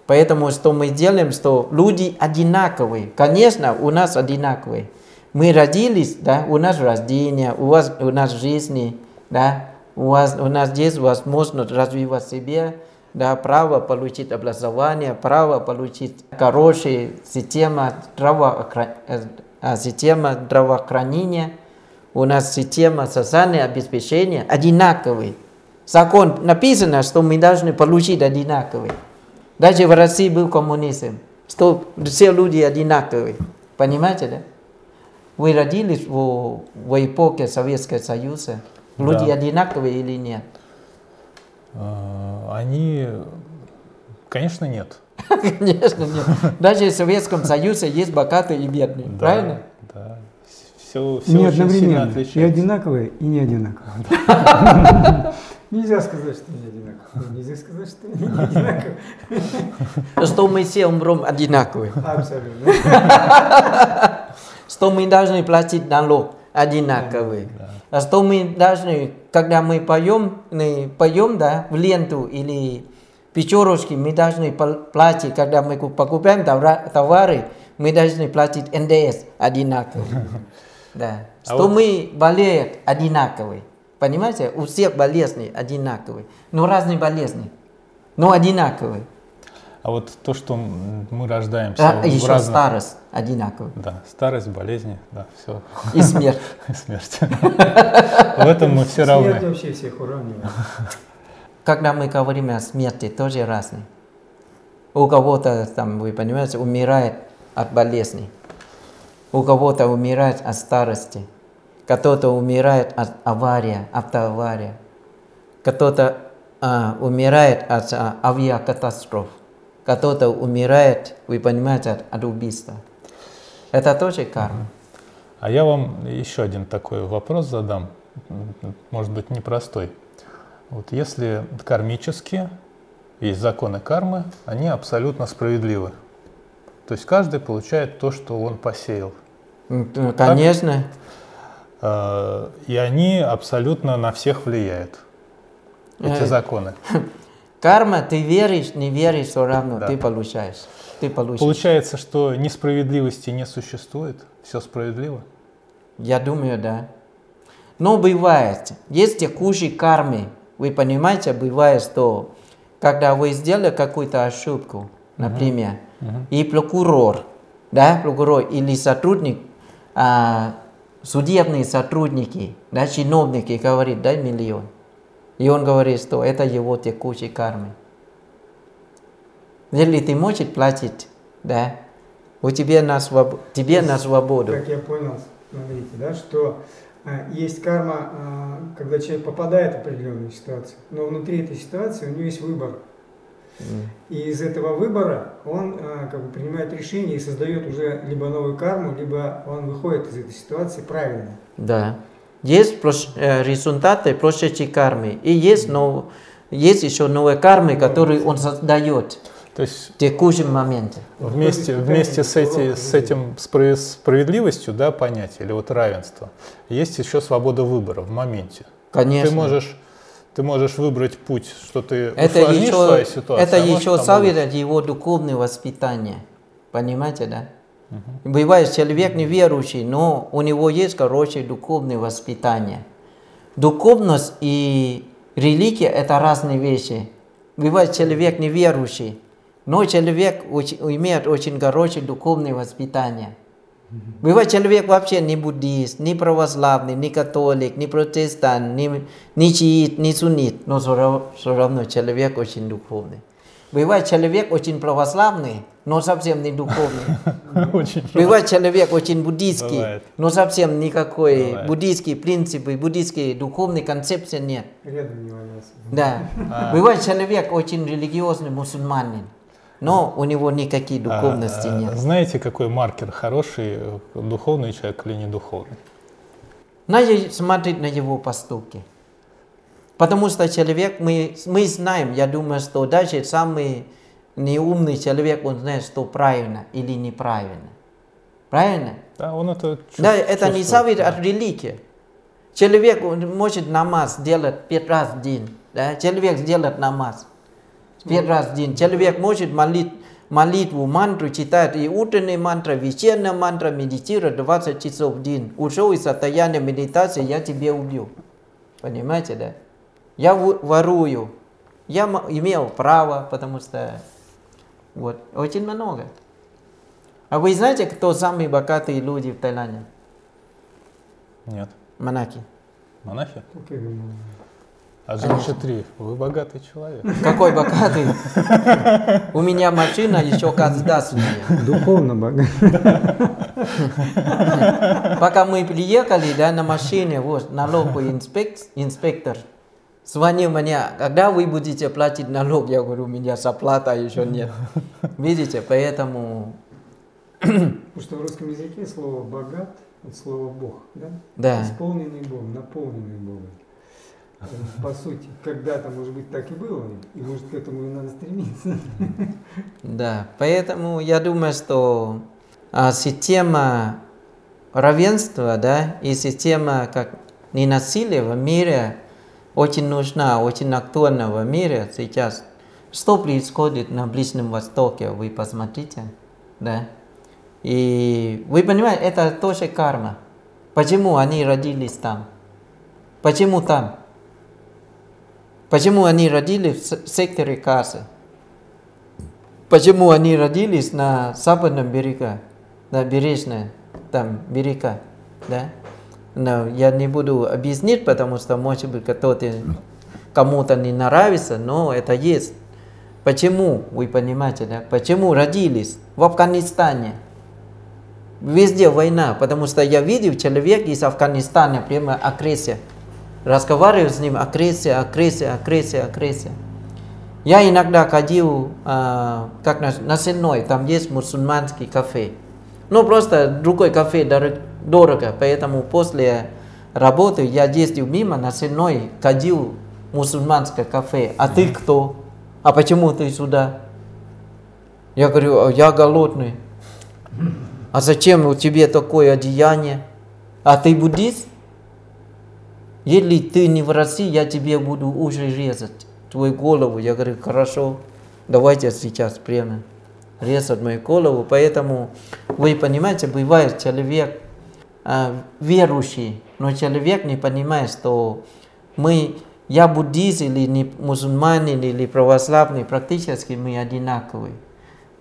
[0.07, 3.07] Поэтому что мы делаем, что люди одинаковые.
[3.15, 4.89] Конечно, у нас одинаковые.
[5.33, 8.97] Мы родились, да, у нас рождение, у вас у нас жизни,
[9.29, 12.75] да, у, вас, у нас есть возможность развивать себя,
[13.13, 19.21] да, право получить образование, право получить хорошая система, здравоохра- э,
[19.61, 21.51] а, система здравоохранения,
[22.13, 25.33] у нас система социального обеспечения одинаковые.
[25.85, 28.93] Закон написано, что мы должны получить одинаковые.
[29.59, 33.35] Даже в России был коммунизм, что все люди одинаковые.
[33.77, 34.37] Понимаете, да?
[35.37, 38.61] Вы родились в, в эпохе Советского Союза.
[38.97, 39.33] Люди Да.
[39.33, 40.43] одинаковые или нет?
[41.73, 43.07] А, Они,
[44.29, 44.97] конечно, нет.
[45.27, 46.25] Конечно, нет.
[46.59, 49.07] Даже в Советском Союзе есть богатые и бедные.
[49.07, 49.61] Да, Правильно?
[49.93, 50.17] Да.
[50.77, 52.19] Все, все не очень одновременно.
[52.19, 53.93] И одинаковые, и не одинаковые.
[55.71, 57.37] Нельзя сказать, что не одинаковые.
[57.37, 58.97] Нельзя сказать, что не одинаковые.
[60.25, 61.93] Что мы все умрем одинаковые.
[62.05, 62.73] Абсолютно.
[64.67, 67.47] Что мы должны платить налог одинаковый.
[67.89, 72.85] А что мы должны, когда мы поем, не поем да, в ленту или
[73.33, 77.45] печорочки, мы должны платить, когда мы ку- покупаем товары,
[77.77, 80.05] мы должны платить НДС одинаковый.
[80.93, 81.27] Да.
[81.45, 83.63] А Что вот- мы болеем одинаковый.
[83.97, 84.51] Понимаете?
[84.53, 86.25] У всех болезни одинаковые.
[86.51, 87.49] Но разные болезни.
[88.17, 89.03] Но одинаковые.
[89.83, 92.49] А вот то, что мы рождаемся А в еще разных...
[92.49, 93.71] старость одинаковая.
[93.75, 95.61] Да, старость, болезни, да, все,
[95.93, 96.39] И смерть.
[96.75, 97.19] смерть.
[97.21, 99.49] В этом мы все Смерть равны.
[99.49, 100.45] вообще всех уравнивает.
[101.65, 103.83] Когда мы говорим о смерти, тоже разные.
[104.93, 107.15] У кого-то, там, вы понимаете, умирает
[107.55, 108.29] от болезни.
[109.31, 111.25] У кого-то умирает от старости.
[111.87, 114.73] Кто-то умирает от аварии, автоаварии.
[115.63, 116.17] Кто-то
[116.61, 119.27] а, умирает от а, авиакатастроф.
[119.83, 122.75] Кто-то умирает, вы понимаете, от, от убийства.
[123.71, 124.67] Это тоже карма.
[125.39, 127.87] А я вам еще один такой вопрос задам,
[128.91, 129.91] может быть, непростой.
[130.69, 132.49] Вот если кармически
[133.19, 135.91] есть законы кармы, они абсолютно справедливы.
[136.87, 139.13] То есть каждый получает то, что он посеял.
[140.17, 140.83] Конечно,
[141.81, 144.99] Э, И они абсолютно на всех влияют.
[145.99, 146.73] Эти Э, законы.
[147.61, 149.87] карма, ты веришь, не веришь, все равно Да.
[149.87, 150.65] ты получаешь.
[150.99, 151.39] Ты получишь.
[151.39, 155.21] Получается, что несправедливости не существует, все справедливо.
[155.97, 156.87] Я думаю, да.
[157.79, 160.29] Но бывает, есть текущие кармы.
[160.57, 162.31] Вы понимаете, бывает, что
[162.79, 165.77] когда вы сделали какую-то ошибку, например,
[166.29, 167.23] и прокурор,
[167.71, 169.39] да, прокурор или сотрудник,
[169.95, 170.55] а,
[171.03, 174.67] судебные сотрудники, да, чиновники говорит, дай миллион.
[175.41, 177.69] И он говорит, что это его текущей кармы.
[179.71, 181.07] Если ты можешь платить,
[181.41, 181.77] да,
[182.43, 183.39] у тебя на, своб...
[183.51, 184.51] тебе на свободу.
[184.51, 185.17] Как я понял,
[185.49, 186.59] смотрите, да, что
[187.05, 192.09] а, есть карма, а, когда человек попадает в определенную ситуацию, но внутри этой ситуации у
[192.09, 192.75] него есть выбор.
[194.09, 198.57] И из этого выбора он а, как бы принимает решение и создает уже либо новую
[198.57, 201.31] карму, либо он выходит из этой ситуации правильно.
[201.57, 201.97] Да.
[202.43, 202.75] Есть
[203.15, 205.19] э, результаты прошедшей кармы.
[205.23, 206.09] И есть, но...
[206.49, 209.19] есть еще новые кармы, которые он создает
[209.55, 211.01] То есть в текущем моменте.
[211.19, 216.31] вместе, вместе с, эти, с этим спра- справедливостью, да, понятие, или вот равенство,
[216.67, 218.65] есть еще свобода выбора в моменте.
[218.91, 219.29] Конечно.
[219.29, 219.77] Ты можешь,
[220.33, 223.47] ты можешь выбрать путь, что ты это усложнишь еще, свою ситуацию.
[223.47, 226.25] это а еще зависит от его духовного воспитания.
[226.71, 227.49] Понимаете, да?
[228.23, 232.85] Бывает человек неверующий, но у него есть хорошее духовное воспитание.
[233.57, 237.09] Духовность и религия– это разные вещи.
[237.57, 239.19] Бывает человек неверующий,
[239.65, 243.35] но человек имеет очень хорошее духовное воспитание.
[244.21, 250.13] Бывает человек вообще не буддист, не православный, не католик, не протестант, не, не чиит, не
[250.13, 250.79] суннит, но
[251.35, 253.19] все равно человек очень духовный.
[253.71, 257.17] Бывает человек очень православный, но совсем не духовный.
[257.73, 260.03] Очень Бывает человек очень буддийский, Бывает.
[260.17, 261.67] но совсем никакой Бывает.
[261.67, 264.65] буддийские принципы, буддийские духовной концепции нет.
[265.91, 266.29] Да.
[266.73, 269.27] Бывает человек очень религиозный мусульманин,
[269.79, 271.97] но у него никаких духовности А, а, нет.
[271.97, 273.79] Знаете, какой маркер хороший,
[274.13, 275.77] духовный человек или не духовный?
[276.87, 278.81] Надо смотреть на его поступки.
[280.01, 283.85] Потому что человек, мы, мы знаем, я думаю, что даже самый
[284.35, 287.69] неумный человек, он знает, что правильно или неправильно.
[288.49, 288.93] Правильно?
[289.19, 290.65] Да, он это Да, чувств- это не чувствует.
[290.65, 291.79] зависит от религии.
[292.55, 295.55] Человек может намаз делать пять раз в день.
[295.75, 295.93] Да?
[295.97, 297.27] Человек сделает намаз
[298.03, 298.75] пять раз в день.
[298.75, 299.93] Человек может молить,
[300.29, 305.53] молитву, мантру читать, и утренняя мантра, вечерняя мантра, медитировать 20 часов в день.
[305.57, 308.09] Ушел из состояния медитации, я тебя убью.
[308.81, 309.53] Понимаете, да?
[310.17, 311.31] Я ворую.
[311.87, 314.01] Я имел право, потому что
[314.95, 316.05] вот, очень много.
[317.29, 319.83] А вы знаете, кто самые богатые люди в Таиланде?
[321.45, 321.69] Нет.
[321.97, 322.41] Монахи.
[323.03, 323.41] Монахи?
[325.07, 325.83] А же три.
[325.97, 327.03] Вы богатый человек.
[327.23, 328.05] Какой богатый?
[329.33, 331.35] У меня машина еще государственная.
[331.65, 332.47] Духовно богат.
[335.19, 339.37] Пока мы приехали да, на машине, вот налоговый инспек- инспектор
[340.11, 342.69] звонил мне, когда вы будете платить налог?
[342.69, 344.51] Я говорю, у меня зарплата еще нет.
[345.17, 346.53] Видите, поэтому,
[347.39, 351.07] Потому что в русском языке слово богат от слова Бог, да?
[351.37, 353.49] да, Исполненный Богом, наполненный Богом.
[354.41, 354.45] Э,
[354.83, 356.83] По сути, когда-то, может быть, так и было,
[357.15, 358.77] и может к этому и надо стремиться.
[359.83, 362.21] да, поэтому я думаю, что
[362.71, 364.01] а, система
[364.73, 367.17] равенства, да, и система как
[367.53, 368.97] ненасилия в мире
[369.55, 372.43] очень нужна, очень актуальна в мире сейчас.
[372.91, 376.03] Что происходит на Ближнем Востоке, вы посмотрите,
[376.59, 376.87] да.
[377.63, 380.17] И вы понимаете, это тоже карма.
[380.73, 382.25] Почему они родились там?
[383.21, 383.97] Почему там?
[385.69, 388.03] Почему они родились в секторе Газы?
[389.69, 392.39] Почему они родились на западном берега,
[392.89, 393.71] на бережной,
[394.11, 394.99] там берега,
[395.47, 395.69] да?
[396.35, 399.51] Но я не буду объяснить, потому что, может быть, кто-то,
[400.33, 402.53] кому-то не нравится, но это есть.
[403.23, 404.83] Почему, вы понимаете, да?
[404.89, 407.13] Почему родились в Афганистане?
[408.39, 412.77] Везде война, потому что я видел человека из Афганистана, прямо агрессия.
[413.45, 416.51] Разговариваю с ним, агрессия, агрессия, агрессия, агрессия.
[417.43, 422.31] Я иногда ходил, а, как на, на Сенной, там есть мусульманский кафе.
[422.89, 426.49] Ну, просто другой кафе дор- дорого, поэтому после
[426.93, 429.73] работы я ездил мимо на Сенной, ходил
[430.11, 431.33] в мусульманское кафе.
[431.37, 432.15] А ты кто?
[432.63, 433.81] А почему ты сюда?
[435.15, 436.55] Я говорю, «А я голодный.
[437.91, 440.05] А зачем у тебя такое одеяние?
[440.63, 441.47] А ты буддист?
[443.03, 446.99] Если ты не в России, я тебе буду уже резать твою голову.
[446.99, 447.97] Я говорю, хорошо,
[448.47, 449.79] давайте сейчас прямо
[450.39, 451.45] резать мою голову.
[451.47, 452.11] Поэтому,
[452.47, 454.39] вы понимаете, бывает человек
[455.59, 458.43] верующий, но человек не понимает, что
[458.95, 459.37] мы,
[459.67, 464.53] я буддист или не мусульманин или православный, практически мы одинаковые.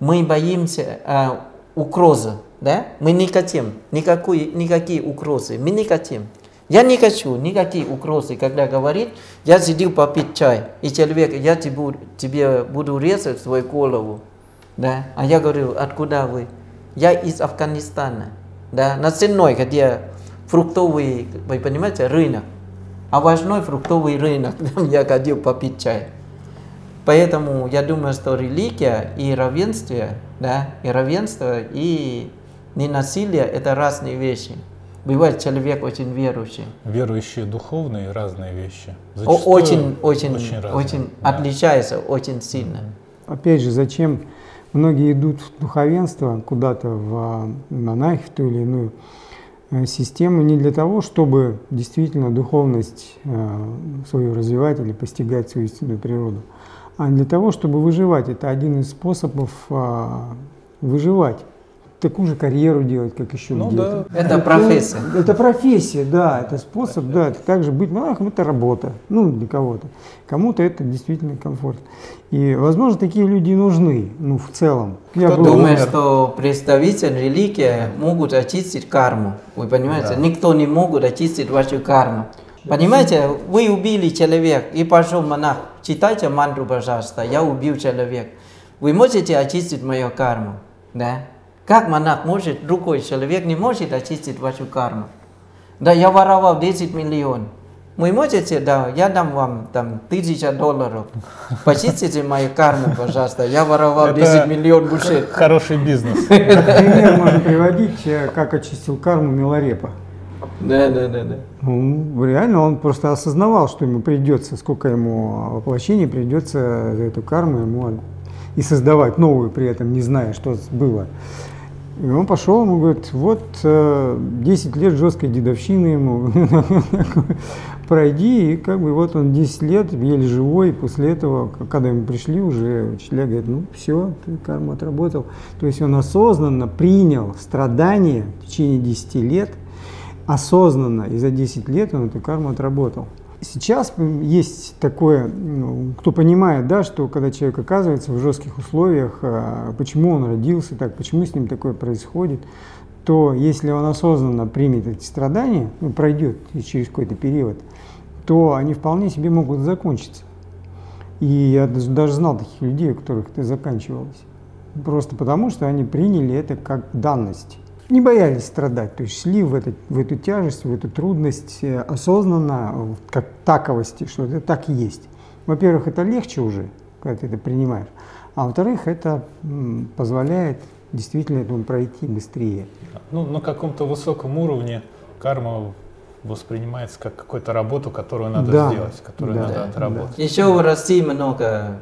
[0.01, 2.87] мы боимся а, угрозы, да?
[3.01, 6.27] Мы не хотим никакой, никакие угрозы, мы не хотим.
[6.69, 9.09] Я не хочу никакие угрозы, когда говорит,
[9.45, 14.21] я сидел попить чай, и человек, я тебе, тебе буду резать свою голову.
[14.77, 15.09] Да?
[15.17, 16.47] А я говорю, откуда вы?
[16.95, 18.31] Я из Афганистана.
[18.73, 18.97] Да?
[18.97, 20.01] На Сенной, где
[20.47, 22.45] фруктовый, вы понимаете, рынок.
[23.11, 26.09] А важной фруктовый рынок, там я ходил попить чай.
[27.05, 32.31] Поэтому я думаю, что религия и равенство, да, и равенство, и
[32.75, 34.53] ненасилие– это разные вещи.
[35.05, 36.67] Бывает человек очень верующий.
[36.85, 38.95] Верующие духовные разные вещи.
[39.17, 41.31] О, очень, очень, очень, разные, очень да.
[41.31, 42.81] отличается очень сильно.
[43.27, 44.27] Опять же, зачем
[44.73, 48.93] многие идут в духовенство куда-то в монахи, в ту или иную
[49.71, 53.59] э, систему не для того, чтобы действительно духовность э,
[54.09, 56.43] свою развивать или постигать свою истинную природу,
[56.97, 58.29] а для того, чтобы выживать.
[58.29, 60.21] Это один из способов э,
[60.81, 61.45] выживать
[62.01, 64.07] такую же карьеру делать, как еще ну, где-то.
[64.09, 64.19] Да.
[64.19, 64.99] Это профессия.
[65.11, 69.47] Это, это профессия, да, это способ, да, это также быть монахом, это работа, ну, для
[69.47, 69.87] кого-то.
[70.27, 71.79] Кому-то это действительно комфорт.
[72.31, 74.97] И, возможно, такие люди нужны, ну, в целом.
[75.15, 79.35] Я Кто думает, что представители религии могут очистить карму?
[79.57, 80.11] Вы понимаете?
[80.11, 80.17] Да.
[80.17, 82.27] Никто не может очистить вашу карму.
[82.69, 85.57] Понимаете, вы убили человека и пошел монах.
[85.83, 87.23] Читайте мантру, пожалуйста.
[87.23, 88.29] Я убил человека.
[88.81, 90.55] Вы можете очистить мою карму?
[90.95, 91.23] Да?
[91.71, 95.05] Как монах может, другой человек не может очистить вашу карму?
[95.79, 97.47] Да, я воровал 10 миллионов.
[97.97, 101.07] Вы можете, да, я дам вам там тысяча долларов.
[101.65, 103.45] Почистите мою карму, пожалуйста.
[103.45, 105.31] Я воровал 10 миллионов бушет.
[105.31, 106.25] Хороший бизнес.
[106.27, 109.91] Пример можно приводить, э, как очистил карму Милорепа.
[110.59, 111.37] Да, да, да, да.
[111.63, 117.61] Ну, реально он просто осознавал, что ему придется, сколько ему воплощений придется за эту карму
[117.61, 118.01] ему
[118.57, 121.07] и создавать новую при этом, не зная, что было.
[122.03, 126.33] И он пошел, ему говорит, вот 10 э, лет жесткой дедовщины ему,
[127.89, 132.05] пройди, и как бы вот он 10 лет еле живой, и после этого, когда ему
[132.05, 135.27] пришли уже, учителя говорят, ну все, ты карму отработал.
[135.59, 139.51] То есть он осознанно принял страдания в течение 10 лет,
[140.27, 143.09] осознанно, и за 10 лет он эту карму отработал.
[143.43, 149.73] Сейчас есть такое, ну, кто понимает, да, что когда человек оказывается в жестких условиях, а,
[149.79, 152.41] почему он родился так, почему с ним такое происходит,
[153.05, 157.59] то если он осознанно примет эти страдания, ну, пройдет через какой-то период,
[158.27, 160.25] то они вполне себе могут закончиться.
[161.21, 164.23] И я даже знал таких людей, у которых это заканчивалось.
[164.85, 167.59] Просто потому, что они приняли это как данность
[167.91, 171.81] не боялись страдать, то есть шли в, это, в эту тяжесть, в эту трудность э,
[171.81, 175.09] осознанно, как таковости, что это так и есть.
[175.47, 177.89] Во-первых, это легче уже, когда ты это принимаешь,
[178.35, 179.25] а во-вторых, это
[179.97, 182.67] позволяет действительно этому пройти быстрее.
[183.11, 184.83] Ну, на каком-то высоком уровне
[185.19, 185.73] карма
[186.23, 188.71] воспринимается как какую-то работу, которую надо да.
[188.71, 189.47] сделать, которую да.
[189.47, 190.17] надо отработать.
[190.17, 190.23] Да.
[190.23, 191.79] Еще в России много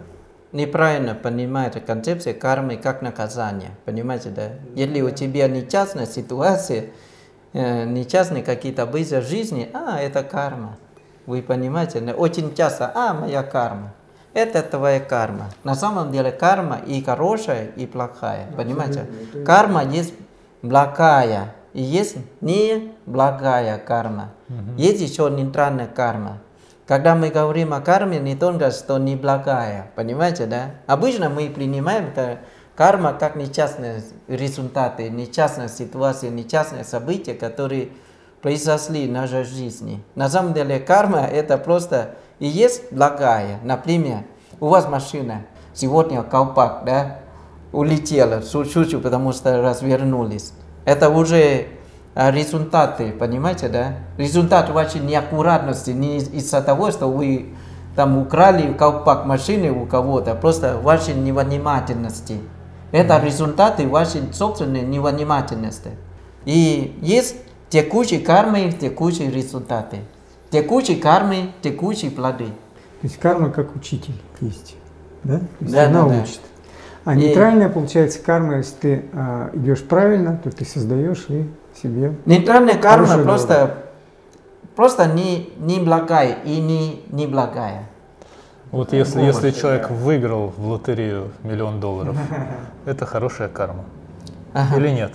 [0.53, 3.71] неправильно понимает концепция кармы как наказание.
[3.85, 4.51] Понимаете, да?
[4.75, 6.87] Если у тебя нечастная ситуация,
[7.53, 10.77] э, нечастные какие-то события жизни, а, это карма.
[11.27, 13.93] Вы понимаете, очень часто, а, моя карма.
[14.33, 15.51] Это твоя карма.
[15.65, 18.47] На самом деле карма и хорошая, и плохая.
[18.57, 19.07] Понимаете?
[19.45, 20.15] Карма есть
[20.63, 24.31] благая, и есть не благая карма.
[24.77, 26.39] Есть еще нейтральная карма.
[26.89, 30.71] Когда мы говорим о карме, не только что неблагая, понимаете, да?
[30.87, 32.07] Обычно мы принимаем
[32.75, 37.91] карма как нечастные результаты, нечастные ситуации, нечастные события, которые
[38.41, 40.03] произошли в нашей жизни.
[40.15, 43.59] На самом деле карма это просто и есть благая.
[43.63, 44.23] Например,
[44.59, 45.43] у вас машина,
[45.75, 47.19] сегодня колпак, да,
[47.71, 50.55] улетела, шучу, потому что развернулись.
[50.87, 51.67] Это уже
[52.19, 53.95] результаты, понимаете, да?
[54.17, 57.55] Результат вашей неаккуратности не из-за того, что вы
[57.95, 62.41] там украли колпак машины у кого-то, просто вашей невнимательности.
[62.91, 65.91] Это результаты вашей собственной невнимательности.
[66.45, 67.37] И есть
[67.69, 69.99] текущие кармы, текущие результаты.
[70.51, 72.47] Текущие кармы, текущие плоды.
[72.47, 74.75] То есть карма как учитель есть,
[75.23, 75.39] да?
[75.39, 76.41] То есть да, она да, учит.
[77.05, 77.19] А и...
[77.19, 81.49] нейтральная получается карма, если ты а, идешь правильно, то ты создаешь и
[81.83, 82.15] себе.
[82.27, 83.77] Нейтральная карма просто,
[84.77, 87.89] просто не, не благая и не, не благая.
[88.71, 92.17] Вот если, если человек выиграл в лотерею миллион долларов,
[92.85, 93.85] это хорошая карма.
[94.53, 94.77] Ага.
[94.77, 95.13] Или нет?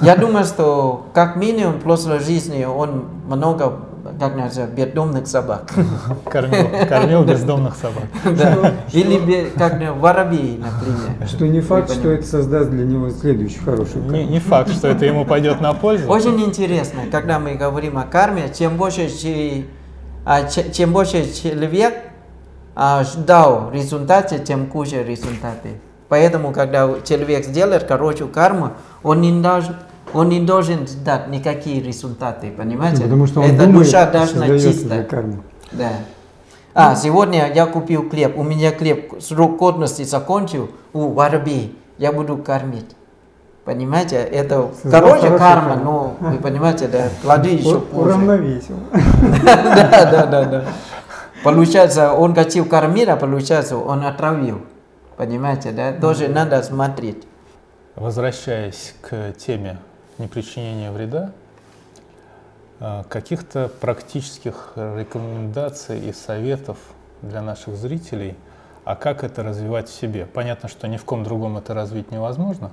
[0.00, 3.80] Я думаю, что как минимум в прошлой жизни он много
[4.18, 5.70] как называется, бездомных собак.
[6.30, 8.04] Кормил, кормил бездомных собак.
[8.24, 8.72] Да.
[8.92, 11.28] Или как на- воробей, например.
[11.28, 15.04] Что не факт, что это создаст для него следующую хорошую Не, не факт, что это
[15.04, 16.08] ему пойдет на пользу.
[16.08, 19.08] Очень интересно, когда мы говорим о карме, чем больше,
[20.24, 21.94] а, че- чем больше человек
[22.76, 25.80] а, ждал результаты, тем хуже результаты.
[26.08, 29.74] Поэтому, когда человек сделает хорошую карму, он не должен,
[30.14, 33.02] он не должен ждать никакие результаты, понимаете?
[33.02, 35.06] Потому что он Эта думает, душа должна чистая.
[35.72, 35.90] Да.
[36.74, 42.36] А, сегодня я купил хлеб, у меня хлеб срок годности закончил, у воробей, я буду
[42.36, 42.96] кормить.
[43.64, 48.10] Понимаете, это хорошую карма, но вы понимаете, да, плоды еще хуже.
[48.10, 48.76] Уравновесил.
[49.44, 50.64] Да, да, да, да.
[51.42, 54.60] Получается, он хотел кормить, а получается, он отравил.
[55.16, 55.92] Понимаете, да?
[55.92, 57.24] Тоже надо смотреть.
[57.96, 59.78] Возвращаясь к теме
[60.18, 61.32] непричинения вреда,
[62.80, 66.78] э, каких-то практических рекомендаций и советов
[67.22, 68.36] для наших зрителей,
[68.84, 70.26] а как это развивать в себе?
[70.26, 72.70] Понятно, что ни в ком другом это развить невозможно,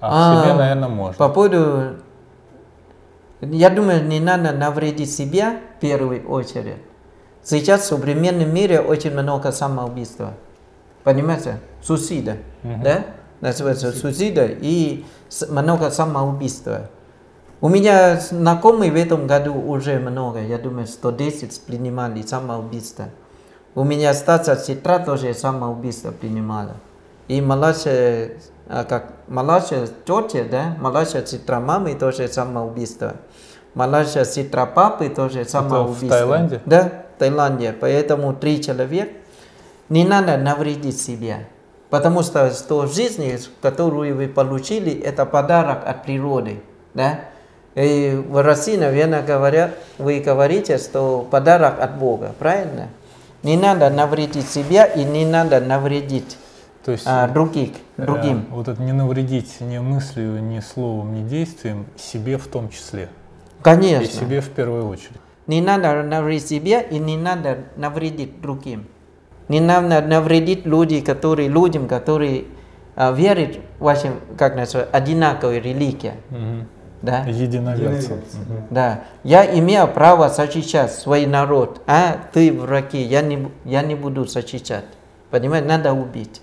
[0.00, 1.18] а, в А, себе, наверное, можно.
[1.18, 1.96] По поводу...
[3.40, 6.76] Я думаю, не надо навредить себя в первую очередь.
[7.42, 10.34] Сейчас в современном мире очень много самоубийства.
[11.02, 11.58] Понимаете?
[11.82, 12.36] Суицида.
[12.62, 12.82] Мгм.
[12.82, 13.04] Да?
[13.42, 15.04] Называется суицида и
[15.48, 16.88] много самоубийства.
[17.60, 23.06] У меня знакомые в этом году уже много, я думаю, 110 принимали самоубийство.
[23.74, 26.76] У меня старшая сестра тоже самоубийство принимала.
[27.26, 28.36] И младшая,
[28.68, 33.16] а, как, младшая тетя, да, младшая сестра мамы тоже самоубийство.
[33.74, 36.08] Младшая сестра папы тоже самоубийство.
[36.10, 36.60] Таиланде?
[36.64, 37.74] Да, в Таиланде.
[37.80, 39.10] Поэтому три человека.
[39.88, 41.40] Не надо навредить себя.
[41.92, 43.30] Потому что, что жизнь,
[43.60, 46.62] которую вы получили, это подарок от природы.
[46.94, 47.20] Да?
[47.74, 52.32] И в России, наверное, говорят, вы говорите, что подарок от Бога.
[52.38, 52.88] Правильно?
[53.42, 56.38] Не надо навредить себя и не надо навредить
[56.82, 58.46] То есть а, других, э, другим.
[58.48, 63.10] вот это не навредить ни мыслью, ни словом, ни действием, себе в том числе.
[63.60, 64.06] И Конечно.
[64.06, 65.20] себе в первую очередь.
[65.46, 68.86] Не надо навредить себе и не надо навредить другим.
[69.48, 72.44] Не надо навредить люди, которые, людям, которые
[72.94, 76.12] а, верят в вашем, как называется, одинаковой религии.
[76.30, 76.66] Мгм.
[77.02, 77.24] Да?
[77.24, 78.66] Единоверцем, Мгм.
[78.70, 79.02] Да.
[79.24, 84.84] Я имею право защищать свой народ, а ты враги, я не, я не буду защищать.
[85.30, 86.40] Понимаете, надо убить.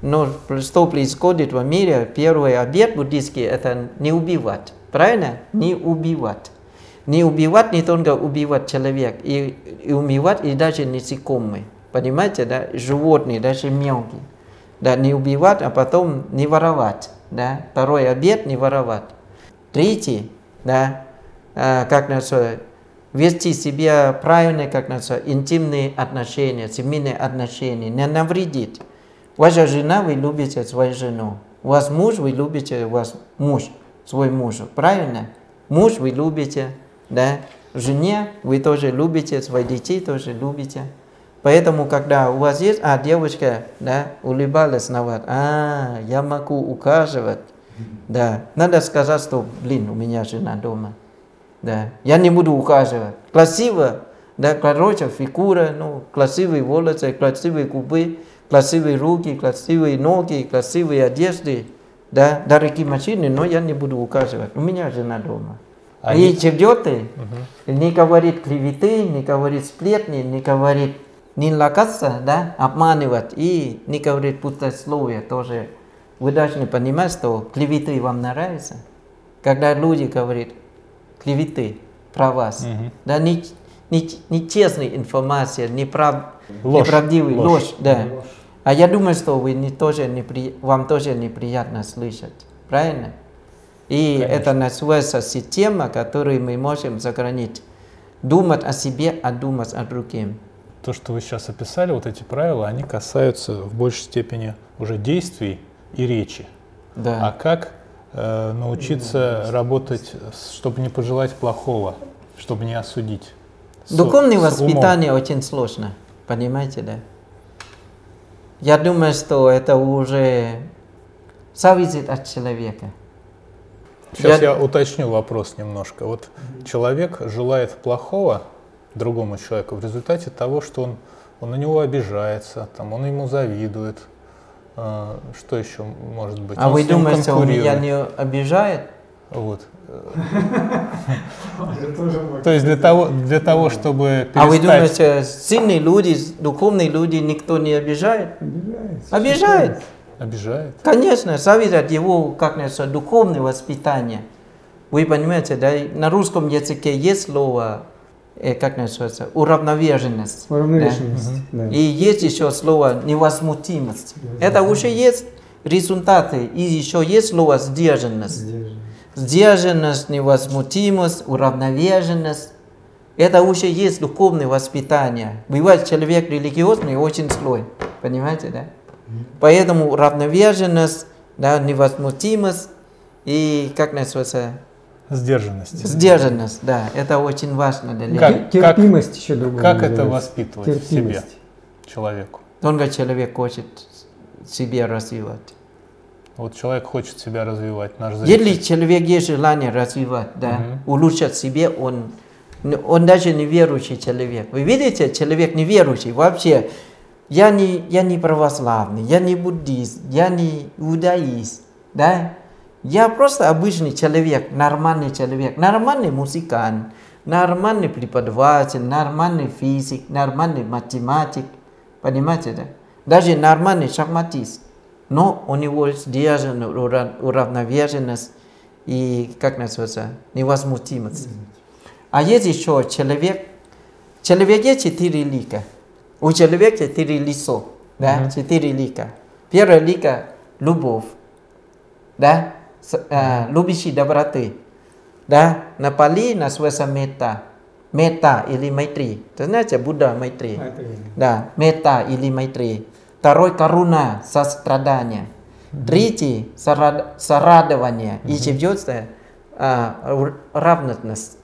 [0.00, 0.28] Но
[0.60, 4.72] что происходит в мире, первый обет буддийский, это не убивать.
[4.92, 5.38] Правильно?
[5.52, 6.52] Не убивать.
[7.06, 11.64] Не убивать, не только убивать человека, и, и убивать, и даже насекомые.
[11.92, 12.68] Понимаете, да?
[12.72, 14.20] Животные, даже мелкие.
[14.80, 17.10] Да, не убивать, а потом не воровать.
[17.30, 17.66] Да?
[17.72, 19.04] Второй обет не воровать.
[19.72, 20.30] Третий,
[20.64, 21.04] да,
[21.54, 22.60] а, как называется,
[23.12, 28.80] вести себя правильно, как называется, интимные отношения, семейные отношения, не навредить.
[29.36, 31.38] Ваша жена, вы любите свою жену.
[31.62, 33.70] Ваш муж, вы любите ваш муж,
[34.04, 34.56] свой муж.
[34.74, 35.28] Правильно?
[35.68, 36.68] Муж вы любите,
[37.10, 37.38] да?
[37.74, 40.82] Жене вы тоже любите, своих детей тоже любите.
[41.42, 47.38] Поэтому, когда у вас есть, а девочка, да, улыбалась на вас, а, я могу ухаживать,
[48.08, 50.92] да, надо сказать, что, блин, у меня жена дома,
[51.62, 53.14] да, я не буду ухаживать.
[53.32, 54.00] Красиво,
[54.36, 58.18] да, короче, фигура, ну, красивые волосы, красивые губы,
[58.50, 61.66] красивые руки, красивые ноги, красивые одежды,
[62.10, 64.50] да, дорогие машины, но я не буду ухаживать.
[64.56, 65.56] У меня жена дома.
[66.02, 67.08] А и не- четвертый,
[67.66, 70.96] не говорит клеветы, не говорит сплетни, не говорит
[71.36, 75.68] не лакаться, да, обманывать и не говорит пустословие тоже.
[76.18, 78.76] Вы должны понимать, что клеветы вам нравятся.
[79.42, 80.48] Когда люди говорят
[81.22, 81.78] клеветы
[82.12, 82.92] про вас, Мгм.
[83.04, 83.44] да, не,
[83.90, 86.86] не, нечестная информация, неправ, Ложь.
[86.86, 87.46] неправдивая Ложь.
[87.48, 88.06] ложь, да.
[88.64, 90.54] А я думаю, что вы не тоже непри...
[90.60, 92.46] вам тоже неприятно слышать.
[92.68, 93.12] Правильно?
[93.88, 94.32] И Конечно.
[94.34, 97.62] это называется система, которую мы можем сохранить.
[98.22, 100.38] Думать о себе, а думать о другим.
[100.82, 105.60] То, что вы сейчас описали, вот эти правила, они касаются в большей степени уже действий
[105.94, 106.46] и речи.
[106.96, 107.36] А Да.
[107.38, 107.72] как
[108.12, 111.94] э, научиться работать, с- чтобы не пожелать плохого,
[112.36, 113.32] чтобы не осудить?
[113.84, 114.50] С- Духовное с умом.
[114.72, 115.92] воспитание очень сложно.
[116.26, 116.94] Понимаете, да?
[118.60, 120.56] Я думаю, что это уже
[121.54, 122.90] зависит от человека.
[124.16, 124.58] Сейчас Я- я...
[124.60, 126.04] уточню вопрос немножко.
[126.04, 126.30] Вот
[126.64, 128.42] человек желает плохого
[128.94, 130.96] другому человеку в результате того, что он,
[131.40, 133.98] он на него обижается, там, он ему завидует.
[134.76, 136.58] Э, Что еще может быть?
[136.60, 138.90] А Он вы думаете, он меня не обижает?
[139.30, 139.60] Вот.
[142.44, 144.62] То есть для того, для того чтобы А вы перестать...
[144.62, 148.36] думаете, сильные люди, духовные люди никто не обижает?
[149.10, 149.82] Обижает.
[150.18, 150.74] Обижает.
[150.82, 154.22] Конечно, зависит от его, как называется, духовного воспитания.
[154.90, 157.82] Вы понимаете, да, на русском языке есть слово,
[158.60, 160.46] как называется, уравновешенность.
[160.48, 160.54] да?
[160.56, 161.30] Уравновешенность.
[161.52, 161.68] Да.
[161.68, 164.14] И есть еще слово невозмутимость.
[164.40, 165.24] Это уже есть
[165.64, 166.46] результаты.
[166.46, 168.36] И еще есть слово сдержанность.
[168.36, 168.76] Сдержанность.
[169.14, 172.52] Сдержанность, невозмутимость, уравновешенность.
[173.16, 175.44] Это уже есть духовное воспитание.
[175.48, 177.64] Бывает человек религиозный очень злой.
[178.00, 178.64] Понимаете, да?
[179.40, 181.06] Поэтому уравновешенность,
[181.36, 182.68] да, невозмутимость
[183.24, 184.60] и, как называется,
[185.10, 185.86] Сдержанность.
[185.86, 188.44] сдержанность, да, это очень важно для Как- людей.
[188.50, 191.36] Тер- Терпимость еще другое Как это воспитывать в себе Терпимость.
[191.86, 192.40] человеку?
[192.60, 193.64] Только человек хочет
[194.48, 195.54] себе развивать.
[196.36, 198.48] Вот человек хочет себя развивать, наш зритель.
[198.48, 200.78] Если человек есть желание развивать, да, Мгм.
[200.86, 202.12] улучшать себе, он,
[202.86, 204.48] он даже неверующий человек.
[204.52, 206.70] Вы видите, человек неверующий вообще.
[207.28, 211.62] Я не, я не православный, я не буддист, я не иудаист,
[211.94, 212.32] да.
[212.82, 216.94] Я просто обычный человек, нормальный человек, нормальный музыкант,
[217.26, 221.44] нормальный преподаватель, нормальный физик, нормальный математик,
[222.00, 222.62] понимаете, да?
[223.04, 224.62] Даже нормальный шахматист.
[225.10, 228.32] Но у него сдержанность, ура- уравновешенность
[228.86, 231.28] и, как называется, невозмутимость.
[232.10, 233.46] А есть еще человек,
[234.22, 235.64] человек есть четыре лика.
[236.20, 237.68] У человека четыре лицо,
[237.98, 239.10] да, четыре лика.
[239.50, 240.26] Первое лика–
[240.60, 241.04] любовь,
[242.16, 242.54] да,
[243.50, 244.54] любящий доброты,
[245.28, 247.42] да, на пали называется мета,
[247.92, 249.22] мета или майтри.
[249.36, 250.60] Ты знаете, Будда майтри.
[251.16, 252.86] Да, мета или майтри.
[253.20, 255.26] Второй каруна, сострадание.
[255.86, 258.20] Третий сарад- сорадование.
[258.24, 259.08] И четвертое
[259.56, 261.38] а, равностность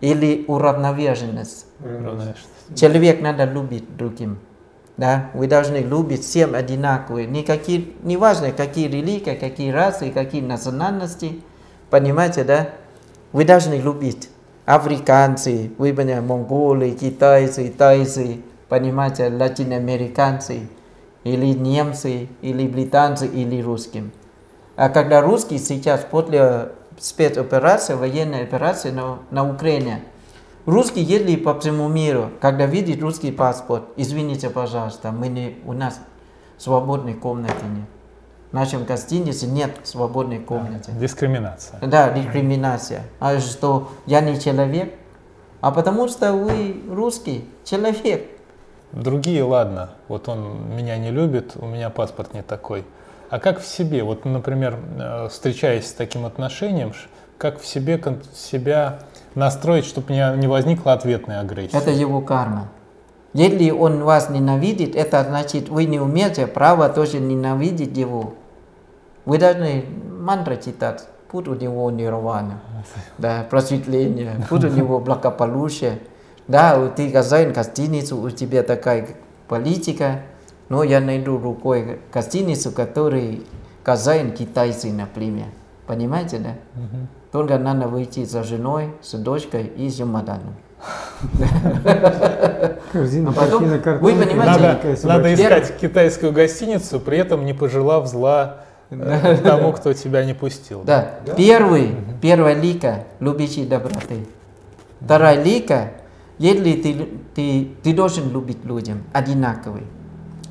[0.00, 1.66] или уравновешенность.
[1.84, 2.74] Равновешенность.
[2.74, 4.38] Человек надо любить другим.
[4.98, 5.30] Да?
[5.32, 7.26] Вы должны любить всем одинаковые.
[7.26, 11.40] Никакие, неважно, какие религии, какие расы, какие национальности.
[11.88, 12.70] Понимаете, да?
[13.32, 14.28] Вы должны любить.
[14.66, 20.68] Африканцы, вы понимаете, монголы, китайцы, тайцы, понимаете, латиноамериканцы,
[21.24, 24.10] или немцы, или британцы, или русским.
[24.76, 30.02] А когда русские сейчас после спецоперации, военной операции на, на Украине,
[30.68, 36.00] русские едли по всему миру, когда видит русский паспорт, извините, пожалуйста, мы не, у нас
[36.58, 37.86] свободной комнаты нет.
[38.50, 40.92] В нашем гостинице нет свободной комнаты.
[40.92, 41.80] Дискриминация.
[41.80, 43.02] Да, дискриминация.
[43.20, 44.94] А что я не человек?
[45.60, 48.26] А потому что вы русский человек.
[48.92, 52.84] Другие, ладно, вот он меня не любит, у меня паспорт не такой.
[53.28, 56.94] А как в себе, вот, например, э, встречаясь с таким отношением,
[57.38, 58.02] как в себе
[58.34, 58.98] себя
[59.34, 61.76] настроить, чтобы не, не возникла ответная агрессия?
[61.76, 62.68] Это его карма.
[63.32, 68.34] Если он вас ненавидит, это значит, вы не имеете права тоже ненавидеть его.
[69.24, 69.84] Вы должны
[70.18, 71.06] мантры читать.
[71.30, 72.60] Пусть у него нирвана,
[73.18, 76.00] да, просветление, пусть у него благополучие.
[76.48, 79.08] Да, ты хозяин гостиницы, у тебя такая
[79.46, 80.22] политика,
[80.70, 83.46] но я найду рукой гостиницу, который
[83.84, 85.48] хозяин китайцы, например.
[85.86, 86.54] Понимаете, да?
[87.32, 90.54] Только надо выйти за женой, с дочкой и с чемоданом.
[92.92, 98.58] Корзина, А потом, картина, вы понимаете, Надо, искать китайскую гостиницу, при этом не пожелав зла
[98.90, 100.84] э, тому, кто тебя не пустил.
[100.84, 101.16] Да.
[101.36, 104.26] Первый, первая лика– любящий доброты.
[105.00, 105.90] Вторая лика–
[106.38, 109.82] если ты, ты, ты должен любить людям одинаковый.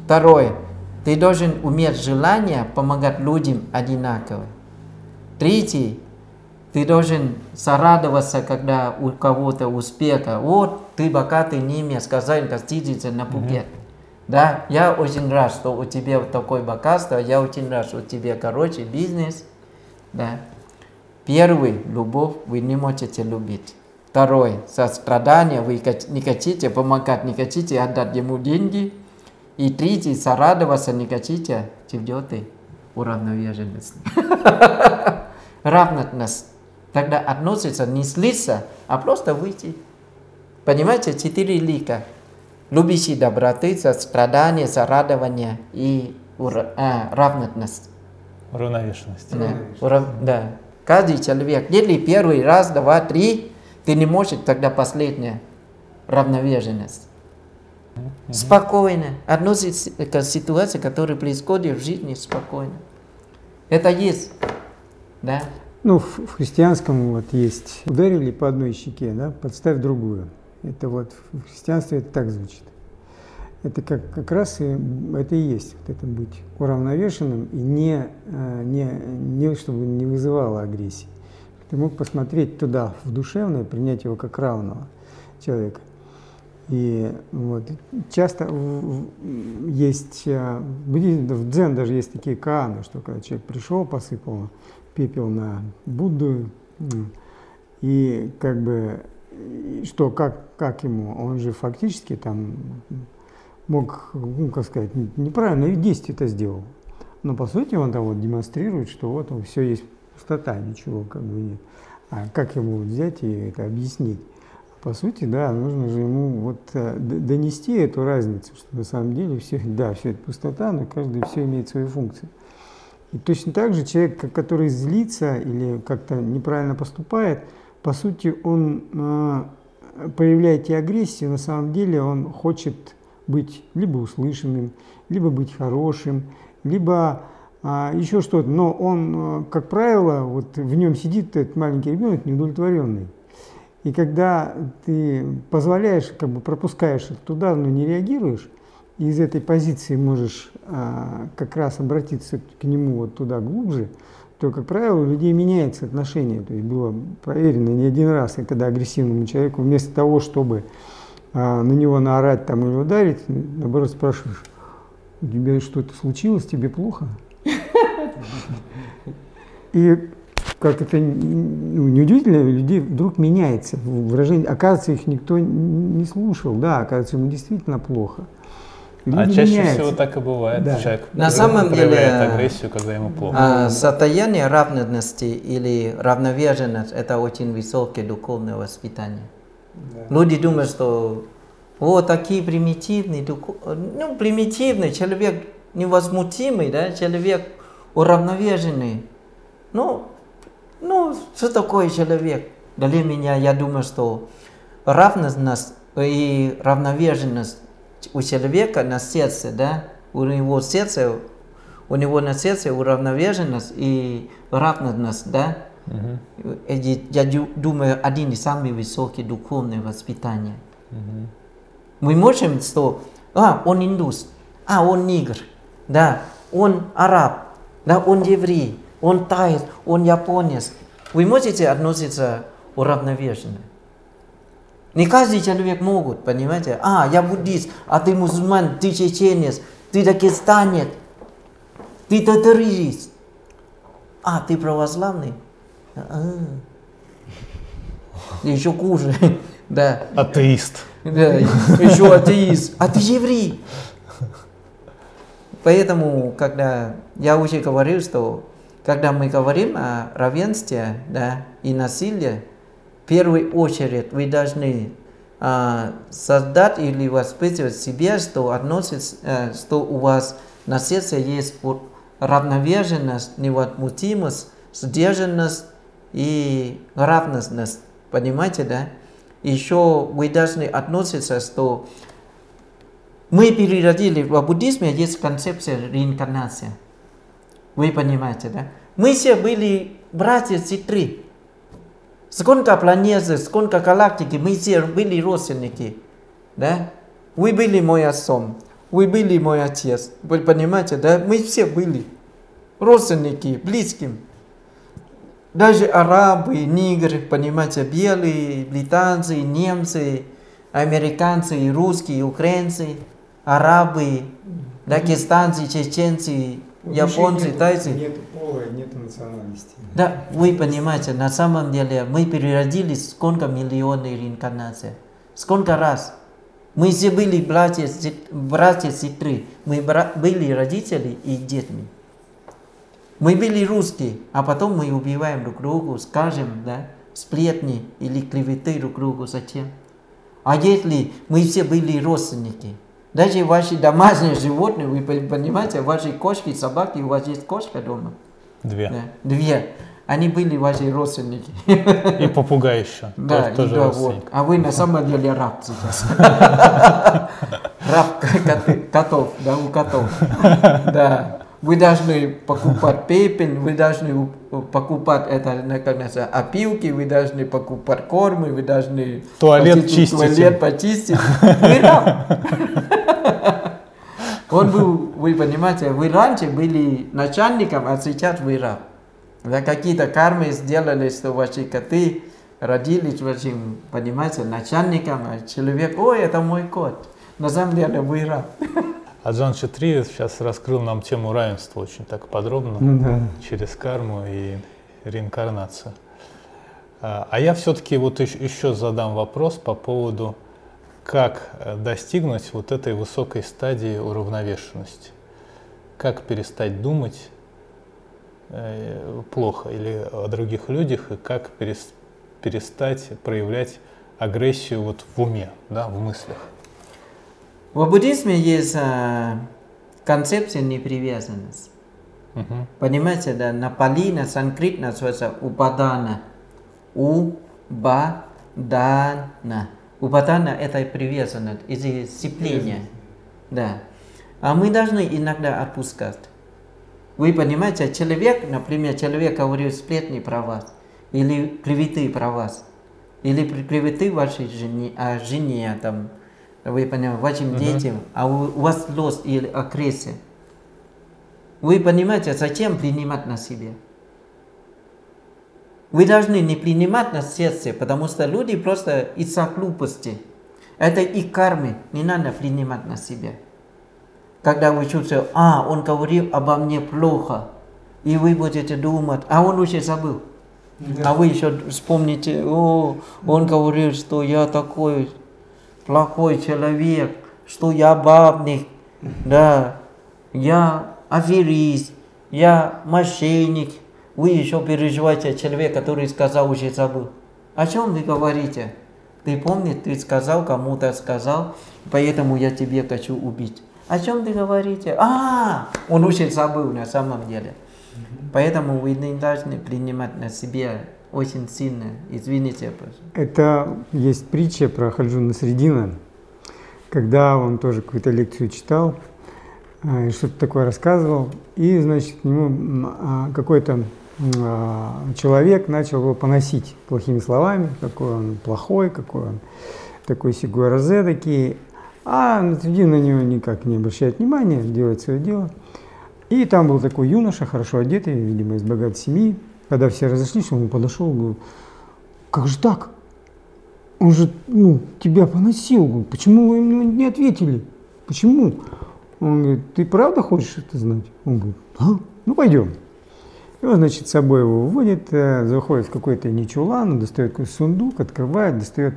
[0.06, 0.52] Второе–
[1.06, 4.44] ты должен уметь желание помогать людям одинаково.
[5.40, 6.02] Третий–
[6.74, 10.40] ты должен сорадоваться, когда у кого-то успеха.
[10.40, 13.66] Вот ты богатый немец, сказал гостиница на Пукет.
[14.28, 18.02] Да, я очень рад, что у тебя вот такое богатство, я очень рад, что у
[18.02, 19.46] тебя, короче, бизнес.
[20.12, 20.42] Да.
[21.26, 23.74] Первый, любовь, вы не можете любить.
[24.10, 28.94] Второй, сострадание, вы не хотите помогать, не хотите отдать ему деньги.
[29.56, 32.48] И третий, сорадоваться не хотите, четвертый,
[32.96, 33.94] уравновешенность.
[35.64, 36.48] Равностность.
[36.98, 39.76] Тогда относится не слиться, а просто выйти.
[40.66, 42.04] Понимаете, четыре лика.
[42.72, 47.92] Любящий доброты, сострадание, сорадование и ура- а, равностность.
[48.52, 49.30] Уравновешенность.
[49.38, 49.50] Да.
[49.80, 50.54] Урав- да.
[50.86, 53.52] Каждый человек, если первый раз, два, три,
[53.86, 55.40] ты не можешь, тогда последняя
[56.08, 57.08] равновешенность.
[58.32, 59.06] Спокойно.
[59.28, 62.74] Относится к ситуации, которая происходит в жизни, спокойно.
[63.70, 64.32] Это есть.
[65.22, 65.44] Да?
[65.88, 70.28] Ну, в, христианском вот есть ударили по одной щеке, да, подставь другую.
[70.62, 72.64] Это вот в христианстве это так звучит.
[73.64, 74.66] Это как, как раз и,
[75.16, 80.62] это и есть, вот это быть уравновешенным и не, э, не, не, чтобы не вызывало
[80.62, 81.08] агрессии.
[81.70, 84.90] Ты мог посмотреть туда, в душевное, принять его как равного
[85.40, 85.80] человека.
[86.68, 87.64] И вот
[88.12, 88.54] часто
[89.68, 94.50] есть, э, в дзен даже есть такие кааны, что когда человек пришел, посыпал
[94.98, 96.50] пепел на Будду,
[97.82, 99.02] и как бы,
[99.84, 102.56] что, как, как ему, он же фактически там
[103.68, 106.64] мог, ну, как сказать, неправильное действие это сделал.
[107.22, 109.84] Но по сути он там вот демонстрирует, что вот он все есть
[110.16, 111.60] пустота, ничего как бы нет.
[112.10, 114.20] А как ему взять и это объяснить?
[114.82, 119.38] По сути, да, нужно же ему вот э, донести эту разницу, что на самом деле
[119.38, 122.30] все, да, все это пустота, но каждый все имеет свою функцию.
[123.14, 127.44] И точно так же человек, который злится или как-то неправильно поступает,
[127.82, 129.44] по сути, он э,
[130.16, 132.96] проявляет те агрессии, на самом деле он хочет
[133.28, 134.72] быть либо услышанным,
[135.10, 136.24] либо быть хорошим,
[136.64, 137.24] либо
[137.64, 138.50] а, еще что-то.
[138.50, 143.08] Но он, э, как правило, вот в нем сидит этот маленький ребенок неудовлетворенный.
[143.84, 144.54] И когда
[144.86, 148.50] ты позволяешь, как бы пропускаешь это туда, но не реагируешь,
[148.98, 153.90] из этой позиции можешь а, как раз обратиться к нему вот туда глубже,
[154.40, 156.42] то, как правило, у людей меняется отношение.
[156.42, 156.94] То есть было
[157.24, 160.64] проверено не один раз, и когда агрессивному человеку вместо того, чтобы
[161.34, 164.44] а, на него наорать там или ударить, наоборот спрашиваешь,
[165.22, 167.08] у тебя что-то случилось, тебе плохо?
[169.74, 170.10] И
[170.60, 174.48] как это ну, неудивительно, у людей вдруг меняется выражение.
[174.48, 176.56] Оказывается, их никто не слушал.
[176.56, 178.26] Да, оказывается, ему действительно плохо.
[179.08, 179.74] Люди а чаще меняются.
[179.76, 180.64] всего так и бывает.
[180.66, 180.80] Да.
[180.80, 183.38] Человек На самом деле агрессию, когда ему плохо.
[183.40, 189.24] А, состояние равности или равноверженность– это очень высокое духовное воспитание.
[189.76, 190.14] Да.
[190.14, 191.24] Люди думают, что
[191.80, 195.42] вот такие примитивные, ну, примитивный человек,
[195.74, 197.48] невозмутимый, да, человек
[197.94, 199.06] уравновешенный.
[199.72, 200.08] Ну,
[200.82, 202.50] ну, что такое человек?
[202.76, 204.28] Для меня, я думаю, что
[204.84, 205.38] равность
[205.96, 207.60] и равновешенность
[208.14, 211.16] у человека на сердце, да, у него сердце,
[211.90, 216.58] у него на сердце уравновешенность и равность, да, угу.
[216.68, 217.24] я
[217.56, 220.54] думаю, один из самых высоких духовных воспитаний.
[220.92, 221.28] Угу.
[222.00, 223.02] Мы можем, что,
[223.34, 224.30] а, он индус,
[224.66, 225.38] а, он нигр,
[225.88, 227.48] да, он араб,
[227.86, 230.74] да, он еврей, он тайц, он японец.
[231.14, 232.46] Вы можете относиться
[232.76, 233.58] уравновешенно.
[234.98, 236.80] Не каждый человек может, понимаете?
[236.82, 240.88] А, я буддист, а ты мусульман, ты чеченец, ты дагестанец,
[242.10, 243.12] ты татарист.
[244.24, 245.36] А, ты православный?
[245.96, 246.40] А,
[248.42, 249.14] еще хуже,
[249.70, 250.02] да.
[250.16, 250.78] Атеист.
[251.04, 252.74] Да, еще атеист.
[252.80, 253.64] А ты еврей.
[255.62, 258.50] Поэтому, когда я уже говорил, что
[258.84, 262.42] когда мы говорим о равенстве да, и насилии,
[263.08, 264.92] первую очередь вы должны
[265.40, 271.56] а, создать или воспитывать себе, что, относится, а, что у вас на сердце есть
[272.20, 275.66] равноверженность, невозмутимость, сдержанность
[276.14, 277.80] и равностность.
[278.12, 278.90] Понимаете, да?
[279.44, 281.88] Еще вы должны относиться, что
[283.30, 286.72] мы переродили, в буддизме есть концепция реинкарнации.
[287.76, 288.68] Вы понимаете, да?
[288.96, 291.20] Мы все были братья и сестры.
[292.30, 295.98] Сколько планет, сколько галактики, мы все были родственники.
[296.56, 296.92] Да?
[297.36, 298.58] Вы были мой отцом,
[298.92, 300.12] вы были мой отец.
[300.24, 301.20] Вы понимаете, да?
[301.26, 302.06] Мы все были
[302.80, 304.20] родственники, близким.
[305.54, 310.24] Даже арабы, нигры, понимаете, белые, британцы, немцы,
[310.72, 312.98] американцы, русские, украинцы,
[313.44, 314.24] арабы,
[314.86, 316.60] дагестанцы, чеченцы,
[316.94, 317.92] японцы, нет, тайцы.
[317.92, 319.76] Нет пола, нет национальности.
[319.96, 324.92] Да, вы понимаете, на самом деле мы переродились сколько миллионов реинкарнаций.
[325.36, 326.16] Сколько раз.
[326.76, 327.90] Мы все были братья,
[328.32, 329.46] братья сестры.
[329.66, 331.86] Мы бра- были родители и детьми.
[333.20, 338.96] Мы были русские, а потом мы убиваем друг друга, скажем, да, сплетни или клеветы друг
[338.96, 339.26] другу.
[339.26, 339.70] Зачем?
[340.44, 342.76] А если мы все были родственники–
[343.18, 348.14] даже ваши домашние животные, вы понимаете, ваши кошки, собаки, у вас есть кошка дома?
[348.62, 348.90] Две.
[348.90, 349.70] Да, две.
[350.06, 351.52] Они были ваши родственники.
[351.66, 353.12] И попугай еще.
[353.18, 354.28] Да, тоже, и да, вот.
[354.32, 356.06] А вы на самом деле раб сейчас.
[357.92, 358.24] Раб
[358.92, 360.12] котов, да, у котов.
[360.94, 361.40] Да.
[361.62, 364.28] Вы должны покупать пепел, вы должны
[364.72, 370.18] покупать это, как называется, опилки, вы должны покупать кормы, вы должны туалет почистить.
[370.18, 371.18] Туалет почистить.
[371.42, 372.06] Вы раб.
[374.50, 378.80] Он был, вы понимаете, вы раньше были начальником, а сейчас вы раб.
[379.44, 382.24] Да, какие-то кармы сделали, что ваши коты
[382.60, 387.08] родились вашим, понимаете, начальником, а человек, ой, это мой кот.
[387.40, 388.46] На самом деле вы раб.
[389.28, 393.20] Аджан Чатри сейчас раскрыл нам тему равенства очень так подробно, Ну да.
[393.46, 394.56] через карму и
[395.04, 395.94] реинкарнацию.
[397.02, 400.38] А а я все-таки вот еще, задам вопрос по поводу,
[401.04, 405.12] как э, достигнуть вот этой высокой стадии уравновешенности.
[405.98, 407.30] Как перестать думать
[408.48, 411.92] э, плохо или о других людях, и как перес-
[412.42, 413.80] перестать проявлять
[414.20, 416.38] агрессию вот в уме, да, в мыслях.
[417.78, 419.40] В буддизме есть а,
[420.04, 421.70] концепция непривязанности.
[422.34, 422.66] Мгм.
[422.80, 426.24] Понимаете, да, на пали, на санскрит называется упадана.
[426.96, 428.10] Убадана.
[430.00, 432.82] Упадана– это привязанность, это сцепление.
[433.52, 433.84] Да.
[434.42, 436.18] А мы должны иногда отпускать.
[437.18, 440.74] Вы понимаете, человек, например, человек говорит сплетни про вас,
[441.12, 442.68] или клеветы про вас,
[443.22, 446.10] или клеветы вашей жене, о жене, там,
[446.72, 450.16] вы понимаете, вашим детям, а у, у вас злость или агрессия.
[451.62, 453.74] Вы понимаете, зачем принимать на себе?
[455.92, 460.22] Вы должны не принимать на сердце, потому что люди просто из-за глупости.
[460.78, 463.32] Это их кармы, не надо принимать на себя.
[464.44, 467.48] Когда вы чувствуете, а, он говорил обо мне плохо,
[468.04, 470.22] и вы будете думать, а он уже забыл.
[471.04, 475.10] А вы еще вспомните, о, он говорил, что я такой
[475.88, 477.18] плохой человек,
[477.48, 478.68] что я бабник,
[479.26, 479.78] да,
[480.34, 481.94] я аферист,
[482.30, 483.72] я мошенник.
[484.16, 487.10] Вы еще переживаете человек, который сказал, уже забыл.
[487.56, 488.74] О чем вы говорите?
[489.24, 491.56] Ты помнишь, ты сказал, кому-то сказал,
[491.92, 493.62] поэтому я тебе хочу убить.
[493.88, 494.96] О чем ты говорите?
[495.00, 497.54] А, он уже забыл на самом деле.
[498.34, 500.82] Поэтому вы не должны принимать на себя
[501.12, 501.86] очень сильно.
[502.10, 503.04] Извините, пожалуйста.
[503.14, 505.92] Это есть притча про Хаджуна Средина,
[506.90, 508.96] когда он тоже какую-то лекцию читал,
[509.84, 513.84] а, и что-то такое рассказывал, и, значит, м, а, какой-то
[514.40, 519.40] а, человек начал его поносить плохими словами, какой он плохой, какой он
[520.06, 521.58] такой розе такие,
[522.06, 525.52] а Средин на него никак не обращает внимания, делает свое дело.
[526.30, 529.36] И там был такой юноша, хорошо одетый, видимо, из богатой семьи.
[529.70, 531.38] Когда все разошлись, он подошел и говорил,
[532.32, 532.90] как же так?
[534.00, 535.86] Он же ну, тебя поносил.
[535.86, 537.64] Говорю, Почему вы ему не ответили?
[538.06, 538.56] Почему?
[539.20, 541.06] Он говорит, ты правда хочешь это знать?
[541.26, 541.86] Он говорит, а?
[542.26, 542.74] Ну пойдем.
[543.62, 548.00] И он, значит, с собой его выводит, э, заходит в какой-то ничулан, достает какой-то сундук,
[548.00, 548.94] открывает, достает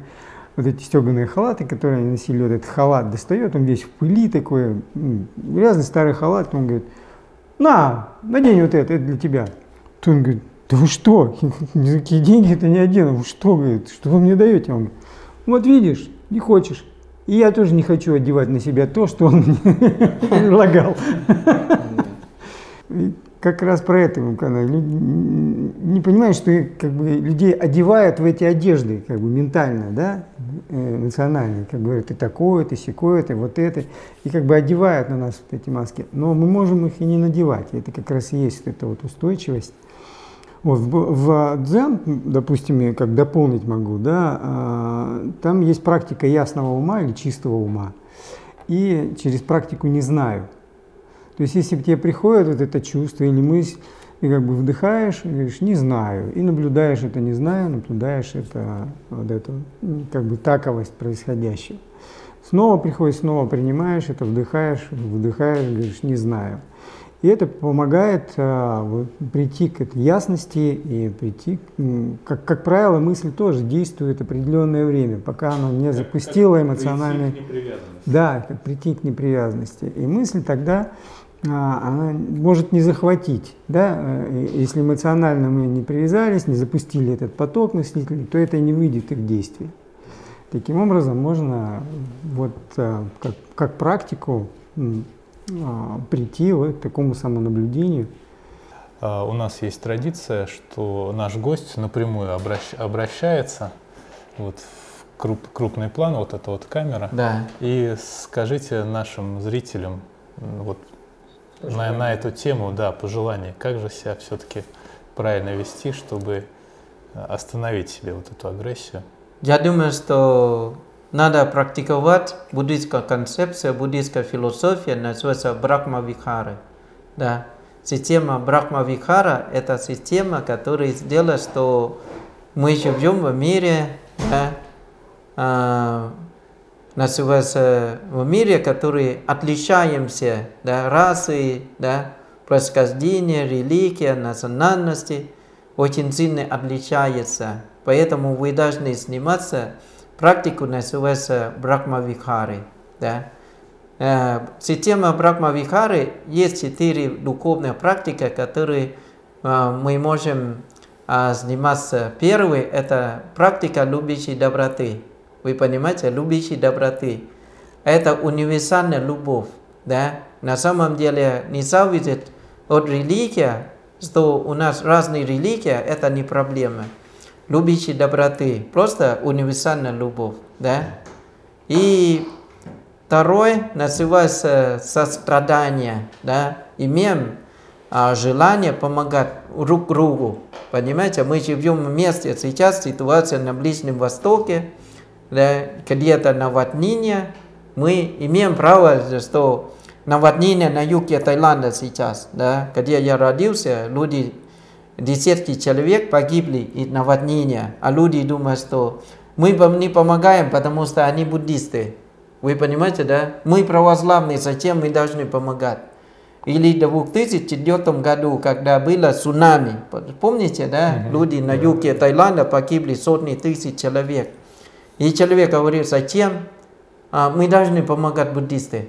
[0.56, 4.28] вот эти стеганые халаты, которые они носили, вот этот халат достает, он весь в пыли
[4.28, 6.86] такой, грязный старый халат, он говорит,
[7.58, 9.46] на, надень вот это, это для тебя.
[10.00, 11.36] То он говорит, да вы что,
[11.74, 14.72] никакие деньги это не одену, вы что, говорит, что вы мне даете?
[14.72, 14.90] Он
[15.46, 16.84] вот видишь, не хочешь.
[17.26, 19.90] И я тоже не хочу одевать на себя то, что он мне
[20.30, 20.96] предлагал.
[23.40, 24.94] Как раз про это люди
[25.90, 30.24] не понимают, что как бы людей одевают в эти одежды, как бы ментально, да,
[30.68, 33.84] э, эмоционально, как говорят, ты такой, ты секой, ты вот это,
[34.24, 36.04] и как бы одевают на нас вот эти маски.
[36.12, 37.68] Но мы можем их и не надевать.
[37.72, 39.72] Это как раз и есть вот эта вот устойчивость.
[40.62, 47.00] Вот, в, в дзен, допустим, как дополнить могу, да, а, там есть практика ясного ума
[47.00, 47.92] или чистого ума.
[48.68, 50.48] И через практику не знаю.
[51.36, 53.78] То есть, если к тебе приходит вот это чувство или мысль,
[54.20, 58.88] и как бы вдыхаешь, и говоришь, не знаю, и наблюдаешь это не знаю, наблюдаешь это,
[59.08, 59.62] вот эту,
[60.12, 61.78] как бы таковость происходящего.
[62.48, 66.60] Снова приходит, снова принимаешь это, вдыхаешь, вдыхаешь, говоришь, не знаю.
[67.22, 71.58] И это помогает а, прийти к этой ясности и прийти,
[72.24, 77.34] как, как правило, мысль тоже действует определенное время, пока она не запустила эмоциональный...
[78.06, 79.92] Да, как прийти к непривязанности.
[79.94, 80.92] И мысль тогда
[81.46, 83.54] а, она может не захватить.
[83.68, 83.96] Да?
[83.98, 89.12] э, Если эмоционально мы не привязались, не запустили этот поток мыслительный, то это не выйдет
[89.12, 89.70] их действие.
[90.50, 91.82] Таким образом, можно
[92.24, 94.48] вот а, как, как практику
[96.10, 98.08] прийти вот к такому самонаблюдению.
[99.00, 103.72] А, У нас есть традиция, что наш гость напрямую обращ- обращается
[104.38, 107.08] вот в круп- крупный план, вот эта вот камера.
[107.12, 107.48] Да.
[107.60, 110.00] И скажите нашим зрителям
[110.36, 110.78] вот
[111.62, 113.54] на, на эту тему, да, пожелания.
[113.58, 114.62] Как же себя все-таки
[115.14, 116.44] правильно вести, чтобы
[117.14, 119.02] э, остановить себе вот эту агрессию?
[119.42, 120.74] Я думаю, что
[121.12, 126.56] надо практиковать буддийская концепция, буддийская философия, называется Брахма-вихары.
[127.16, 127.46] Да.
[127.82, 132.00] Система Брахма-вихара– это система, которая сделает, что
[132.54, 133.98] мы живем в мире,
[134.30, 134.52] да,
[135.36, 136.12] а,
[136.94, 142.12] называется в мире, который отличаемся, да, расы, да,
[142.46, 145.30] происхождение, религия, национальности
[145.76, 147.62] очень сильно отличается.
[147.84, 149.74] Поэтому вы должны сниматься
[150.20, 152.62] практику называется Брахмавихары.
[153.00, 153.30] Да?
[153.98, 158.96] Э, система Брахмавихары есть четыре духовные практики, которые
[159.42, 160.62] э, мы можем
[161.08, 162.12] э, заниматься.
[162.20, 165.00] Первый– это практика любящей доброты.
[165.42, 167.24] Вы понимаете, любящей доброты.
[167.82, 169.48] Это универсальная любовь.
[169.86, 170.20] Да?
[170.42, 172.30] На самом деле не зависит
[172.68, 173.52] от религии,
[174.00, 176.84] что у нас разные религии, это не проблема
[177.50, 180.84] любящей доброты, просто универсальная любовь, да.
[181.68, 182.26] И
[183.06, 186.58] второй называется сострадание, да.
[186.78, 187.36] Имеем
[187.90, 190.38] а, желание помогать друг другу,
[190.70, 194.70] понимаете, мы живем вместе, сейчас ситуация на Ближнем Востоке,
[195.30, 197.34] да, где-то наводнение,
[197.74, 199.74] мы имеем право, что
[200.06, 204.34] наводнение на юге Таиланда сейчас, да, где я родился, люди
[205.00, 209.02] десятки человек погибли из наводнения, а люди думают, что
[209.36, 211.94] мы вам не помогаем, потому что они буддисты.
[212.42, 213.36] Вы понимаете, да?
[213.44, 215.78] Мы православные, зачем мы должны помогать?
[216.46, 219.76] Или в 2004 году, когда было цунами,
[220.20, 220.94] помните, да?
[220.94, 221.10] Mm-hmm.
[221.12, 224.30] Люди на юге Таиланда погибли сотни тысяч человек.
[224.98, 226.32] И человек говорит, зачем
[227.10, 228.88] а, мы должны помогать буддисты,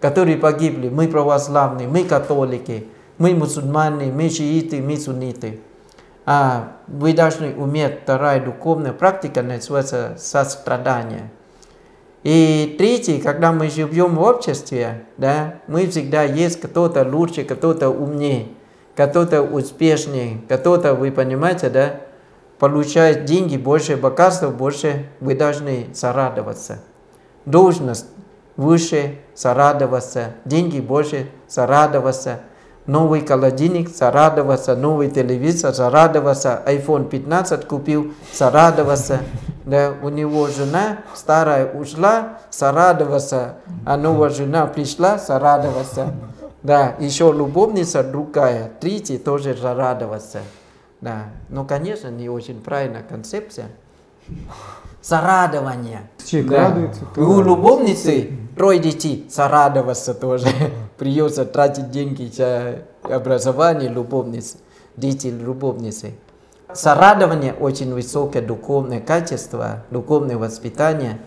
[0.00, 2.86] которые погибли, мы православные, мы католики
[3.22, 5.60] мы мусульмане, мы шииты, мы сунниты.
[6.26, 11.30] А вы должны уметь вторая духовная практика называется сострадание.
[12.24, 18.48] И третий, когда мы живем в обществе, да, мы всегда есть кто-то лучше, кто-то умнее,
[18.96, 22.00] кто-то успешнее, кто-то, вы понимаете, да,
[22.58, 26.80] получает деньги больше, богатства больше, вы должны зарадоваться.
[27.44, 28.06] Должность
[28.56, 32.40] выше, зарадоваться, деньги больше, зарадоваться–
[32.86, 39.20] новый холодильник, зарадоваться, новый телевизор, зарадоваться, iPhone 15 купил, зарадоваться.
[39.64, 43.56] Да, у него жена старая ушла, зарадоваться,
[43.86, 46.14] а новая жена пришла, зарадоваться.
[46.62, 50.40] Да, еще любовница другая, третий тоже зарадоваться.
[51.00, 53.66] Да, но, конечно, не очень правильная концепция.
[55.02, 56.02] Зарадование.
[56.24, 56.68] Человек да.
[56.68, 57.04] радуется.
[57.16, 60.46] У любовницы трое детей, зарадоваться тоже.
[60.98, 64.58] Придется тратить деньги за образование любовницы,
[64.96, 66.12] дети любовницы.
[66.72, 71.18] Сорадование очень высокое духовное качество, духовное воспитание.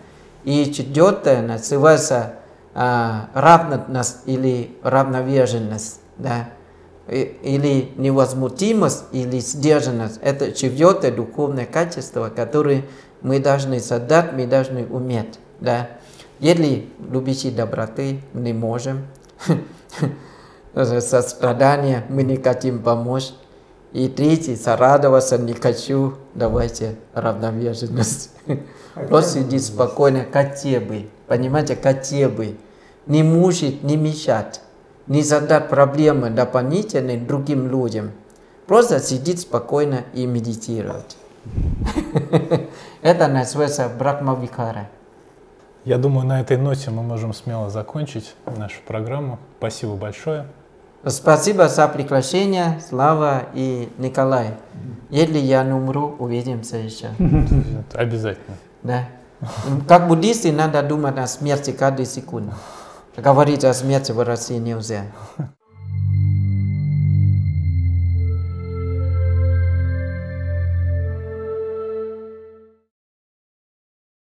[0.44, 2.34] И четвертое называется
[2.74, 6.00] а, равность или равноверженность.
[6.16, 6.48] Да?
[7.08, 10.18] или невозмутимость, или сдержанность.
[10.22, 12.84] Это четвертое духовное качество, которое
[13.22, 15.38] мы должны создать, мы должны уметь.
[15.60, 15.88] Да?
[16.38, 19.06] Если любящие доброты не можем,
[20.74, 23.32] сострадание мы не хотим помочь.
[23.92, 28.30] И третий, зарадоваться не хочу, давайте равноверженность.
[29.08, 32.56] Просто сиди спокойно, хотя бы, понимаете, хотя бы.
[33.06, 34.60] Не мучить, не мешать,
[35.06, 38.10] не задать проблемы дополнительные другим людям.
[38.66, 41.16] Просто сидеть спокойно и медитировать.
[43.06, 44.88] Это называется Брахмавикара.
[45.84, 49.38] Я думаю, на этой ноте мы можем смело закончить нашу программу.
[49.58, 50.46] Спасибо большое.
[51.06, 54.54] Спасибо за приглашение, Слава и Николай.
[55.08, 57.10] Если я умру, увидимся еще.
[57.94, 58.56] Обязательно.
[58.82, 59.04] Да.
[59.86, 62.54] Как буддисты надо думать о смерти каждый секунду.
[63.16, 65.04] Говорить о смерти в России нельзя.